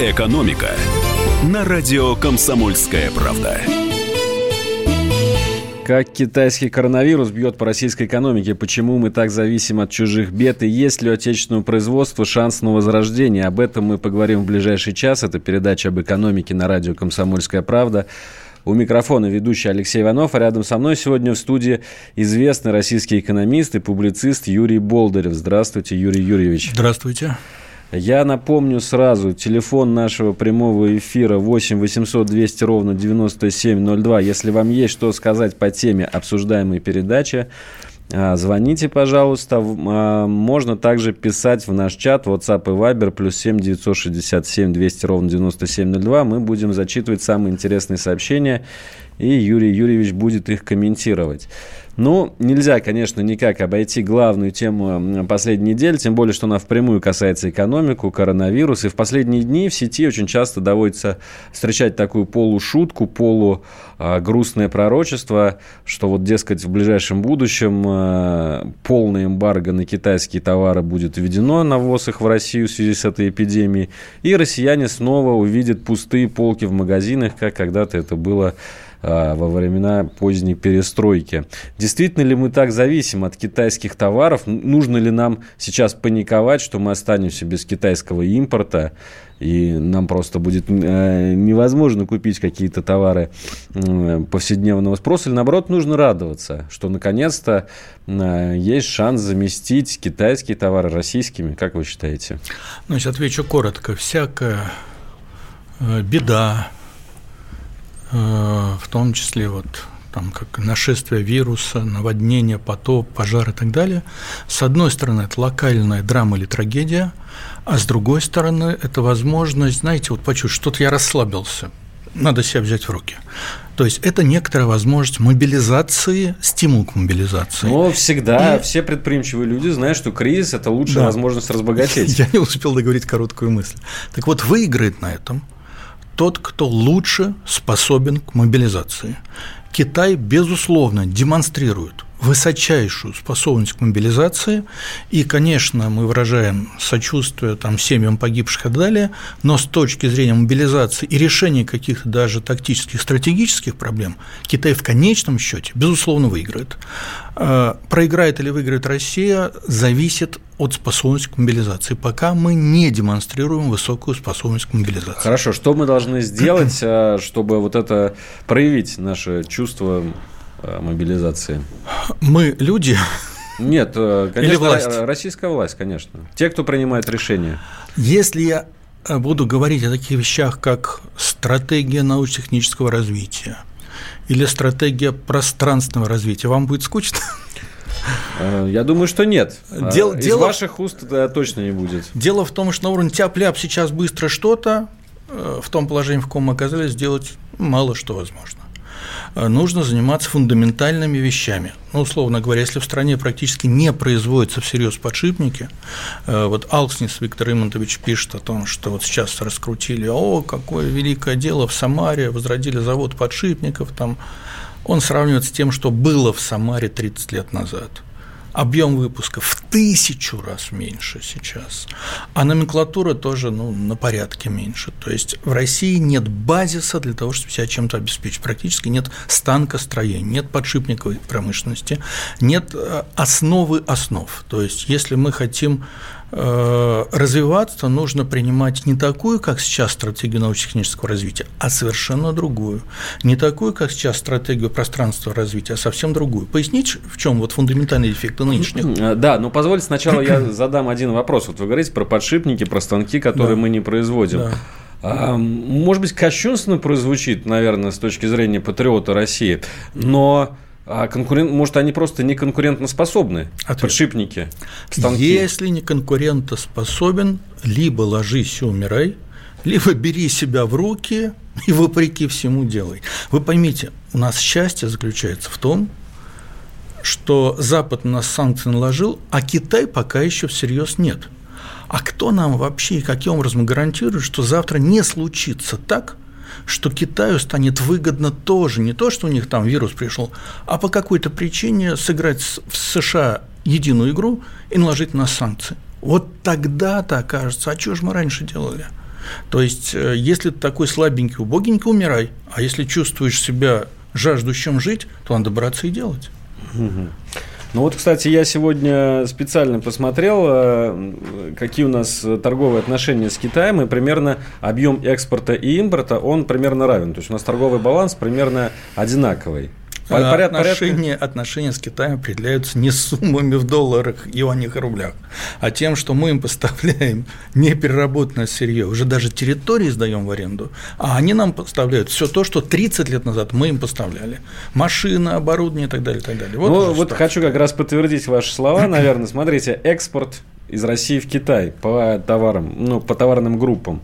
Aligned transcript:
«Экономика» 0.00 0.70
на 1.52 1.64
радио 1.64 2.14
«Комсомольская 2.14 3.10
правда». 3.10 3.60
Как 5.84 6.12
китайский 6.12 6.70
коронавирус 6.70 7.32
бьет 7.32 7.56
по 7.56 7.64
российской 7.64 8.06
экономике? 8.06 8.54
Почему 8.54 8.98
мы 8.98 9.10
так 9.10 9.32
зависим 9.32 9.80
от 9.80 9.90
чужих 9.90 10.30
бед? 10.30 10.62
И 10.62 10.68
есть 10.68 11.02
ли 11.02 11.10
у 11.10 11.14
отечественного 11.14 11.64
производства 11.64 12.24
шанс 12.24 12.62
на 12.62 12.72
возрождение? 12.72 13.46
Об 13.46 13.58
этом 13.58 13.86
мы 13.86 13.98
поговорим 13.98 14.42
в 14.42 14.46
ближайший 14.46 14.92
час. 14.92 15.24
Это 15.24 15.40
передача 15.40 15.88
об 15.88 16.00
экономике 16.00 16.54
на 16.54 16.68
радио 16.68 16.94
«Комсомольская 16.94 17.62
правда». 17.62 18.06
У 18.64 18.74
микрофона 18.74 19.26
ведущий 19.26 19.68
Алексей 19.68 20.02
Иванов, 20.02 20.36
а 20.36 20.38
рядом 20.38 20.62
со 20.62 20.78
мной 20.78 20.94
сегодня 20.94 21.32
в 21.32 21.38
студии 21.38 21.80
известный 22.14 22.70
российский 22.70 23.18
экономист 23.18 23.74
и 23.74 23.80
публицист 23.80 24.46
Юрий 24.46 24.78
Болдырев. 24.78 25.32
Здравствуйте, 25.32 25.96
Юрий 25.98 26.22
Юрьевич. 26.22 26.70
Здравствуйте. 26.72 27.36
Я 27.90 28.26
напомню 28.26 28.80
сразу, 28.80 29.32
телефон 29.32 29.94
нашего 29.94 30.34
прямого 30.34 30.98
эфира 30.98 31.38
8 31.38 31.78
800 31.78 32.26
200 32.26 32.64
ровно 32.64 32.94
9702. 32.94 34.20
Если 34.20 34.50
вам 34.50 34.68
есть 34.68 34.92
что 34.92 35.10
сказать 35.12 35.56
по 35.56 35.70
теме 35.70 36.04
обсуждаемой 36.04 36.80
передачи, 36.80 37.46
а, 38.12 38.36
звоните, 38.36 38.90
пожалуйста. 38.90 39.56
А, 39.62 40.26
можно 40.26 40.76
также 40.76 41.14
писать 41.14 41.66
в 41.66 41.72
наш 41.72 41.94
чат 41.94 42.26
WhatsApp 42.26 42.62
и 42.66 42.76
Viber 42.76 43.10
плюс 43.10 43.36
7 43.36 43.58
967 43.58 44.74
200 44.74 45.06
ровно 45.06 45.30
9702. 45.30 46.24
Мы 46.24 46.40
будем 46.40 46.74
зачитывать 46.74 47.22
самые 47.22 47.54
интересные 47.54 47.96
сообщения, 47.96 48.66
и 49.16 49.28
Юрий 49.28 49.72
Юрьевич 49.72 50.12
будет 50.12 50.50
их 50.50 50.62
комментировать. 50.62 51.48
Ну, 51.98 52.32
нельзя, 52.38 52.78
конечно, 52.78 53.22
никак 53.22 53.60
обойти 53.60 54.04
главную 54.04 54.52
тему 54.52 55.26
последней 55.26 55.72
недели, 55.72 55.96
тем 55.96 56.14
более, 56.14 56.32
что 56.32 56.46
она 56.46 56.60
впрямую 56.60 57.00
касается 57.00 57.50
экономику, 57.50 58.12
коронавируса. 58.12 58.86
И 58.86 58.90
в 58.90 58.94
последние 58.94 59.42
дни 59.42 59.68
в 59.68 59.74
сети 59.74 60.06
очень 60.06 60.28
часто 60.28 60.60
доводится 60.60 61.18
встречать 61.52 61.96
такую 61.96 62.24
полушутку, 62.24 63.08
полугрустное 63.08 64.68
пророчество, 64.68 65.58
что 65.84 66.08
вот, 66.08 66.22
дескать, 66.22 66.62
в 66.64 66.70
ближайшем 66.70 67.20
будущем 67.20 67.82
э, 67.84 68.66
полное 68.84 69.24
эмбарго 69.24 69.72
на 69.72 69.84
китайские 69.84 70.40
товары 70.40 70.82
будет 70.82 71.16
введено 71.16 71.64
на 71.64 71.78
ввоз 71.78 72.06
их 72.06 72.20
в 72.20 72.26
Россию 72.28 72.68
в 72.68 72.70
связи 72.70 72.94
с 72.94 73.04
этой 73.04 73.30
эпидемией, 73.30 73.90
и 74.22 74.36
россияне 74.36 74.86
снова 74.86 75.32
увидят 75.32 75.82
пустые 75.82 76.28
полки 76.28 76.64
в 76.64 76.70
магазинах, 76.70 77.32
как 77.36 77.56
когда-то 77.56 77.98
это 77.98 78.14
было 78.14 78.54
а, 78.54 78.54
во 79.02 79.48
времена 79.48 80.04
поздней 80.04 80.54
перестройки. 80.54 81.44
Действительно 81.78 82.24
ли 82.24 82.34
мы 82.34 82.50
так 82.50 82.72
зависим 82.72 83.24
от 83.24 83.36
китайских 83.36 83.94
товаров? 83.94 84.46
Нужно 84.46 84.96
ли 84.96 85.10
нам 85.10 85.44
сейчас 85.56 85.94
паниковать, 85.94 86.60
что 86.60 86.78
мы 86.78 86.90
останемся 86.90 87.44
без 87.44 87.64
китайского 87.64 88.22
импорта? 88.22 88.92
и 89.40 89.72
нам 89.72 90.06
просто 90.06 90.38
будет 90.38 90.64
э, 90.68 91.32
невозможно 91.34 92.06
купить 92.06 92.40
какие-то 92.40 92.82
товары 92.82 93.30
повседневного 94.30 94.96
спроса, 94.96 95.28
или 95.28 95.36
наоборот 95.36 95.68
нужно 95.68 95.96
радоваться, 95.96 96.66
что 96.70 96.88
наконец-то 96.88 97.68
э, 98.06 98.54
есть 98.56 98.88
шанс 98.88 99.20
заместить 99.20 99.98
китайские 100.00 100.56
товары 100.56 100.88
российскими, 100.88 101.54
как 101.54 101.74
вы 101.74 101.84
считаете? 101.84 102.40
Значит, 102.88 103.14
отвечу 103.14 103.44
коротко. 103.44 103.94
Всякая 103.94 104.58
э, 105.80 106.02
беда, 106.02 106.68
Э, 106.70 106.77
в 108.10 108.88
том 108.90 109.12
числе 109.12 109.48
вот 109.48 109.66
там 110.12 110.30
как 110.30 110.58
нашествие 110.58 111.22
вируса, 111.22 111.84
наводнение, 111.84 112.58
потоп, 112.58 113.08
пожар 113.08 113.50
и 113.50 113.52
так 113.52 113.70
далее. 113.70 114.02
С 114.46 114.62
одной 114.62 114.90
стороны, 114.90 115.22
это 115.22 115.40
локальная 115.40 116.02
драма 116.02 116.36
или 116.38 116.46
трагедия, 116.46 117.12
а 117.64 117.78
с 117.78 117.86
другой 117.86 118.22
стороны, 118.22 118.76
это 118.82 119.02
возможность, 119.02 119.80
знаете, 119.80 120.08
вот 120.10 120.20
почувствовать, 120.20 120.54
что-то 120.54 120.82
я 120.82 120.90
расслабился, 120.90 121.70
надо 122.14 122.42
себя 122.42 122.62
взять 122.62 122.84
в 122.84 122.90
руки. 122.90 123.16
То 123.76 123.84
есть 123.84 123.98
это 123.98 124.24
некоторая 124.24 124.66
возможность 124.66 125.20
мобилизации, 125.20 126.34
стимул 126.40 126.84
к 126.84 126.96
мобилизации. 126.96 127.68
Но 127.68 127.92
всегда 127.92 128.56
и... 128.56 128.62
все 128.62 128.82
предприимчивые 128.82 129.46
люди 129.46 129.68
знают, 129.68 129.96
что 129.96 130.10
кризис– 130.10 130.52
это 130.54 130.70
лучшая 130.70 131.00
да. 131.00 131.04
возможность 131.04 131.48
разбогатеть. 131.50 132.18
Я 132.18 132.26
не 132.32 132.40
успел 132.40 132.74
договорить 132.74 133.06
короткую 133.06 133.52
мысль. 133.52 133.76
Так 134.14 134.26
вот, 134.26 134.44
выиграет 134.44 135.00
на 135.00 135.12
этом– 135.12 135.44
тот, 136.18 136.40
кто 136.40 136.66
лучше 136.66 137.34
способен 137.46 138.18
к 138.18 138.34
мобилизации. 138.34 139.16
Китай, 139.70 140.16
безусловно, 140.16 141.06
демонстрирует 141.06 142.04
высочайшую 142.20 143.14
способность 143.14 143.74
к 143.74 143.80
мобилизации, 143.80 144.64
и, 145.10 145.24
конечно, 145.24 145.88
мы 145.88 146.06
выражаем 146.06 146.70
сочувствие 146.78 147.56
там, 147.56 147.78
семьям 147.78 148.16
погибших 148.16 148.66
и 148.66 148.68
далее, 148.68 149.10
но 149.42 149.56
с 149.56 149.64
точки 149.64 150.06
зрения 150.08 150.34
мобилизации 150.34 151.06
и 151.06 151.18
решения 151.18 151.64
каких-то 151.64 152.08
даже 152.08 152.40
тактических, 152.40 153.00
стратегических 153.00 153.76
проблем, 153.76 154.16
Китай 154.42 154.74
в 154.74 154.82
конечном 154.82 155.38
счете, 155.38 155.72
безусловно, 155.74 156.28
выиграет. 156.28 156.76
А, 157.36 157.78
проиграет 157.88 158.40
или 158.40 158.50
выиграет 158.50 158.86
Россия, 158.86 159.52
зависит 159.66 160.40
от 160.58 160.74
способности 160.74 161.28
к 161.28 161.38
мобилизации, 161.38 161.94
пока 161.94 162.34
мы 162.34 162.54
не 162.54 162.90
демонстрируем 162.90 163.70
высокую 163.70 164.16
способность 164.16 164.66
к 164.66 164.74
мобилизации. 164.74 165.20
Хорошо, 165.20 165.52
что 165.52 165.72
мы 165.72 165.86
должны 165.86 166.20
сделать, 166.20 166.80
а, 166.82 167.18
чтобы 167.18 167.60
вот 167.60 167.76
это 167.76 168.16
проявить 168.48 168.98
наше 168.98 169.44
чувство 169.44 170.02
мобилизации? 170.62 171.62
Мы 172.20 172.56
люди. 172.58 172.96
Нет, 173.58 173.92
э, 173.96 174.30
конечно, 174.32 174.50
Или 174.50 174.56
власть? 174.56 174.86
российская 175.00 175.48
власть, 175.48 175.74
конечно. 175.76 176.20
Те, 176.34 176.48
кто 176.48 176.64
принимает 176.64 177.08
решения. 177.08 177.58
Если 177.96 178.42
я 178.42 178.66
э, 179.06 179.18
буду 179.18 179.46
говорить 179.46 179.82
о 179.84 179.90
таких 179.90 180.18
вещах, 180.18 180.60
как 180.60 181.00
стратегия 181.16 182.02
научно-технического 182.02 182.90
развития 182.90 183.58
или 184.28 184.44
стратегия 184.44 185.12
пространственного 185.12 186.08
развития, 186.08 186.48
вам 186.48 186.66
будет 186.66 186.82
скучно? 186.82 187.18
Э, 188.38 188.68
я 188.70 188.84
думаю, 188.84 189.08
что 189.08 189.24
нет. 189.24 189.58
Дел, 189.92 190.12
Из 190.12 190.24
дело, 190.24 190.42
ваших 190.46 190.78
уст 190.78 191.02
это 191.02 191.28
точно 191.28 191.62
не 191.62 191.72
будет. 191.72 192.08
Дело 192.14 192.44
в 192.44 192.52
том, 192.52 192.70
что 192.70 192.84
на 192.84 192.90
уровне 192.90 193.10
тяп-ляп 193.10 193.58
сейчас 193.58 193.90
быстро 193.90 194.28
что-то, 194.28 194.88
в 195.28 195.68
том 195.68 195.86
положении, 195.86 196.20
в 196.20 196.24
каком 196.24 196.44
мы 196.44 196.54
оказались, 196.54 196.92
сделать 196.92 197.34
мало 197.58 197.94
что 197.94 198.14
возможно. 198.14 198.60
Э, 199.34 199.48
нужно 199.48 199.82
заниматься 199.82 200.30
фундаментальными 200.30 201.18
вещами. 201.18 201.72
Ну, 201.92 202.00
условно 202.00 202.40
говоря, 202.40 202.60
если 202.62 202.78
в 202.78 202.84
стране 202.84 203.16
практически 203.16 203.66
не 203.66 203.92
производятся 203.92 204.60
всерьез 204.60 204.96
подшипники, 204.96 205.68
э, 206.26 206.46
вот 206.46 206.66
Алкснис 206.70 207.20
Виктор 207.20 207.50
Имонтович 207.50 207.98
пишет 207.98 208.34
о 208.34 208.38
том, 208.38 208.66
что 208.66 208.90
вот 208.90 209.02
сейчас 209.02 209.40
раскрутили, 209.40 210.08
о, 210.08 210.42
какое 210.42 210.86
великое 210.86 211.36
дело 211.36 211.66
в 211.66 211.72
Самаре, 211.72 212.30
возродили 212.30 212.78
завод 212.78 213.16
подшипников, 213.16 213.92
там, 213.92 214.16
он 214.84 215.00
сравнивает 215.00 215.44
с 215.44 215.50
тем, 215.50 215.72
что 215.72 215.90
было 215.90 216.32
в 216.32 216.40
Самаре 216.40 216.88
30 216.88 217.32
лет 217.32 217.52
назад– 217.52 217.90
объем 218.58 218.96
выпуска 218.96 219.40
в 219.40 219.62
тысячу 219.70 220.40
раз 220.40 220.72
меньше 220.72 221.20
сейчас, 221.22 221.86
а 222.34 222.42
номенклатура 222.44 223.14
тоже 223.14 223.52
ну, 223.52 223.70
на 223.70 223.94
порядке 223.94 224.50
меньше. 224.50 224.92
То 224.98 225.12
есть 225.12 225.36
в 225.44 225.52
России 225.52 225.96
нет 225.98 226.26
базиса 226.26 226.98
для 226.98 227.12
того, 227.12 227.32
чтобы 227.32 227.52
себя 227.52 227.68
чем-то 227.68 227.98
обеспечить. 227.98 228.40
Практически 228.40 228.88
нет 228.88 229.12
станкостроения, 229.28 230.24
нет 230.24 230.50
подшипниковой 230.50 231.20
промышленности, 231.28 232.02
нет 232.40 232.74
э, 232.74 233.04
основы 233.14 233.84
основ. 233.86 234.44
То 234.48 234.60
есть 234.60 234.88
если 234.88 235.14
мы 235.14 235.30
хотим 235.30 235.84
развиваться 236.30 237.88
нужно 237.88 238.24
принимать 238.24 238.84
не 238.84 238.94
такую, 238.94 239.40
как 239.40 239.60
сейчас, 239.60 239.92
стратегию 239.92 240.42
научно-технического 240.42 241.08
развития, 241.08 241.46
а 241.58 241.70
совершенно 241.70 242.32
другую. 242.32 242.82
Не 243.22 243.34
такую, 243.36 243.72
как 243.72 243.90
сейчас, 243.90 244.18
стратегию 244.18 244.68
пространства 244.68 245.32
развития, 245.34 245.74
а 245.74 245.76
совсем 245.76 246.12
другую. 246.12 246.46
Пояснить, 246.46 246.98
в 247.10 247.16
чем 247.16 247.38
вот 247.38 247.52
фундаментальные 247.52 248.12
эффекты 248.12 248.44
нынешних? 248.44 248.84
Э, 248.98 249.14
да, 249.14 249.38
но 249.38 249.50
позвольте 249.50 249.86
сначала 249.86 250.20
я 250.20 250.40
задам 250.52 250.88
один 250.88 251.12
вопрос. 251.12 251.48
Вот 251.48 251.60
вы 251.60 251.66
говорите 251.66 251.92
про 251.92 252.04
подшипники, 252.04 252.64
про 252.64 252.80
станки, 252.80 253.20
которые 253.20 253.56
да. 253.56 253.62
мы 253.62 253.68
не 253.70 253.80
производим. 253.80 254.38
Да. 254.38 254.52
А, 255.00 255.36
может 255.36 256.00
быть, 256.00 256.12
кощунственно 256.12 256.78
прозвучит, 256.78 257.46
наверное, 257.46 257.90
с 257.90 257.98
точки 257.98 258.26
зрения 258.26 258.60
патриота 258.60 259.14
России, 259.14 259.60
но 259.94 260.56
а 260.90 261.06
конкурент, 261.06 261.50
может, 261.50 261.76
они 261.76 261.92
просто 261.92 262.22
не 262.22 262.34
конкурентоспособны, 262.34 263.48
Ответ. 263.64 263.80
подшипники, 263.80 264.48
станки? 264.90 265.22
Если 265.22 265.68
не 265.68 265.82
конкурентоспособен, 265.82 267.40
либо 267.62 268.02
ложись 268.02 268.62
и 268.62 268.64
умирай, 268.64 269.16
либо 269.64 269.92
бери 269.92 270.30
себя 270.30 270.64
в 270.64 270.74
руки 270.74 271.32
и 271.66 271.72
вопреки 271.72 272.26
всему 272.26 272.64
делай. 272.64 273.02
Вы 273.30 273.42
поймите, 273.42 273.92
у 274.14 274.18
нас 274.18 274.38
счастье 274.38 274.88
заключается 274.88 275.50
в 275.50 275.58
том, 275.58 275.90
что 277.02 277.54
Запад 277.58 278.04
на 278.04 278.12
нас 278.12 278.26
санкции 278.26 278.70
наложил, 278.70 279.18
а 279.30 279.42
Китай 279.42 279.86
пока 279.86 280.22
еще 280.22 280.46
всерьез 280.46 280.96
нет. 280.96 281.28
А 281.88 282.00
кто 282.00 282.30
нам 282.30 282.56
вообще 282.56 282.96
и 282.96 283.02
каким 283.02 283.34
образом 283.34 283.66
гарантирует, 283.66 284.24
что 284.24 284.42
завтра 284.42 284.78
не 284.78 285.02
случится 285.02 285.76
так– 285.76 286.16
что 286.66 286.90
Китаю 286.90 287.38
станет 287.38 287.80
выгодно 287.80 288.30
тоже, 288.30 288.80
не 288.80 288.92
то, 288.92 289.10
что 289.10 289.26
у 289.26 289.30
них 289.30 289.48
там 289.48 289.64
вирус 289.64 289.92
пришел, 289.92 290.30
а 290.66 290.78
по 290.78 290.88
какой-то 290.88 291.30
причине 291.30 291.96
сыграть 291.96 292.40
в 292.40 292.76
США 292.76 293.42
единую 293.64 294.12
игру 294.12 294.42
и 294.70 294.78
наложить 294.78 295.14
на 295.14 295.26
санкции. 295.26 295.76
Вот 296.00 296.42
тогда-то 296.42 297.18
окажется, 297.18 297.70
а 297.70 297.78
что 297.78 297.94
же 297.94 298.04
мы 298.04 298.12
раньше 298.12 298.44
делали? 298.44 298.86
То 299.50 299.60
есть, 299.60 299.94
э, 299.94 300.14
если 300.16 300.50
ты 300.50 300.58
такой 300.58 300.86
слабенький, 300.86 301.36
убогенький, 301.38 301.90
умирай. 301.90 302.30
А 302.52 302.62
если 302.62 302.84
чувствуешь 302.84 303.40
себя 303.40 303.86
жаждущим 304.14 304.80
жить, 304.80 305.06
то 305.26 305.36
надо 305.36 305.50
браться 305.50 305.86
и 305.86 305.90
делать. 305.90 306.30
Ну 307.78 307.84
вот, 307.84 307.94
кстати, 307.94 308.26
я 308.26 308.44
сегодня 308.44 309.24
специально 309.28 309.78
посмотрел, 309.78 310.46
э, 310.48 311.12
какие 311.56 311.86
у 311.86 311.88
нас 311.88 312.26
торговые 312.42 312.80
отношения 312.80 313.30
с 313.30 313.38
Китаем, 313.38 313.80
и 313.80 313.86
примерно 313.86 314.38
объем 314.60 315.00
экспорта 315.04 315.52
и 315.52 315.76
импорта, 315.76 316.18
он 316.18 316.44
примерно 316.44 316.88
равен. 316.88 317.14
То 317.14 317.20
есть 317.20 317.30
у 317.30 317.34
нас 317.34 317.44
торговый 317.44 317.78
баланс 317.78 318.16
примерно 318.16 318.72
одинаковый. 318.96 319.70
Поряд, 320.08 320.54
отношения, 320.54 321.14
отношения 321.14 321.72
с 321.72 321.78
Китаем 321.78 322.14
определяются 322.14 322.78
не 322.78 322.90
суммами 322.90 323.54
в 323.56 323.64
долларах, 323.64 324.26
юанях 324.32 324.76
и 324.76 324.78
рублях, 324.78 325.12
а 325.60 325.70
тем, 325.70 325.96
что 325.96 326.14
мы 326.14 326.30
им 326.30 326.40
поставляем 326.40 327.26
непереработанное 327.54 328.46
сырье, 328.46 328.86
уже 328.86 329.04
даже 329.04 329.30
территории 329.30 329.88
сдаем 329.88 330.26
в 330.26 330.30
аренду, 330.30 330.72
а 330.98 331.16
они 331.16 331.34
нам 331.34 331.52
поставляют 331.52 332.08
все 332.08 332.26
то, 332.26 332.44
что 332.44 332.60
30 332.60 333.08
лет 333.08 333.24
назад 333.24 333.52
мы 333.52 333.68
им 333.68 333.78
поставляли. 333.78 334.40
Машины, 334.74 335.30
оборудование 335.30 335.86
и 335.88 335.90
так 335.90 336.02
далее. 336.02 336.20
И 336.20 336.24
так 336.24 336.38
далее. 336.38 336.58
Вот 336.58 336.68
ну, 336.68 336.92
вот 336.92 337.12
хочу 337.12 337.40
как 337.40 337.54
раз 337.56 337.72
подтвердить 337.72 338.26
ваши 338.26 338.52
слова, 338.52 338.86
наверное. 338.86 339.26
Смотрите, 339.26 339.78
экспорт 339.84 340.40
из 340.68 340.84
России 340.84 341.18
в 341.18 341.28
Китай 341.28 341.72
по 341.72 342.22
товарам, 342.26 342.74
ну, 342.78 343.00
по 343.00 343.14
товарным 343.14 343.58
группам 343.58 344.02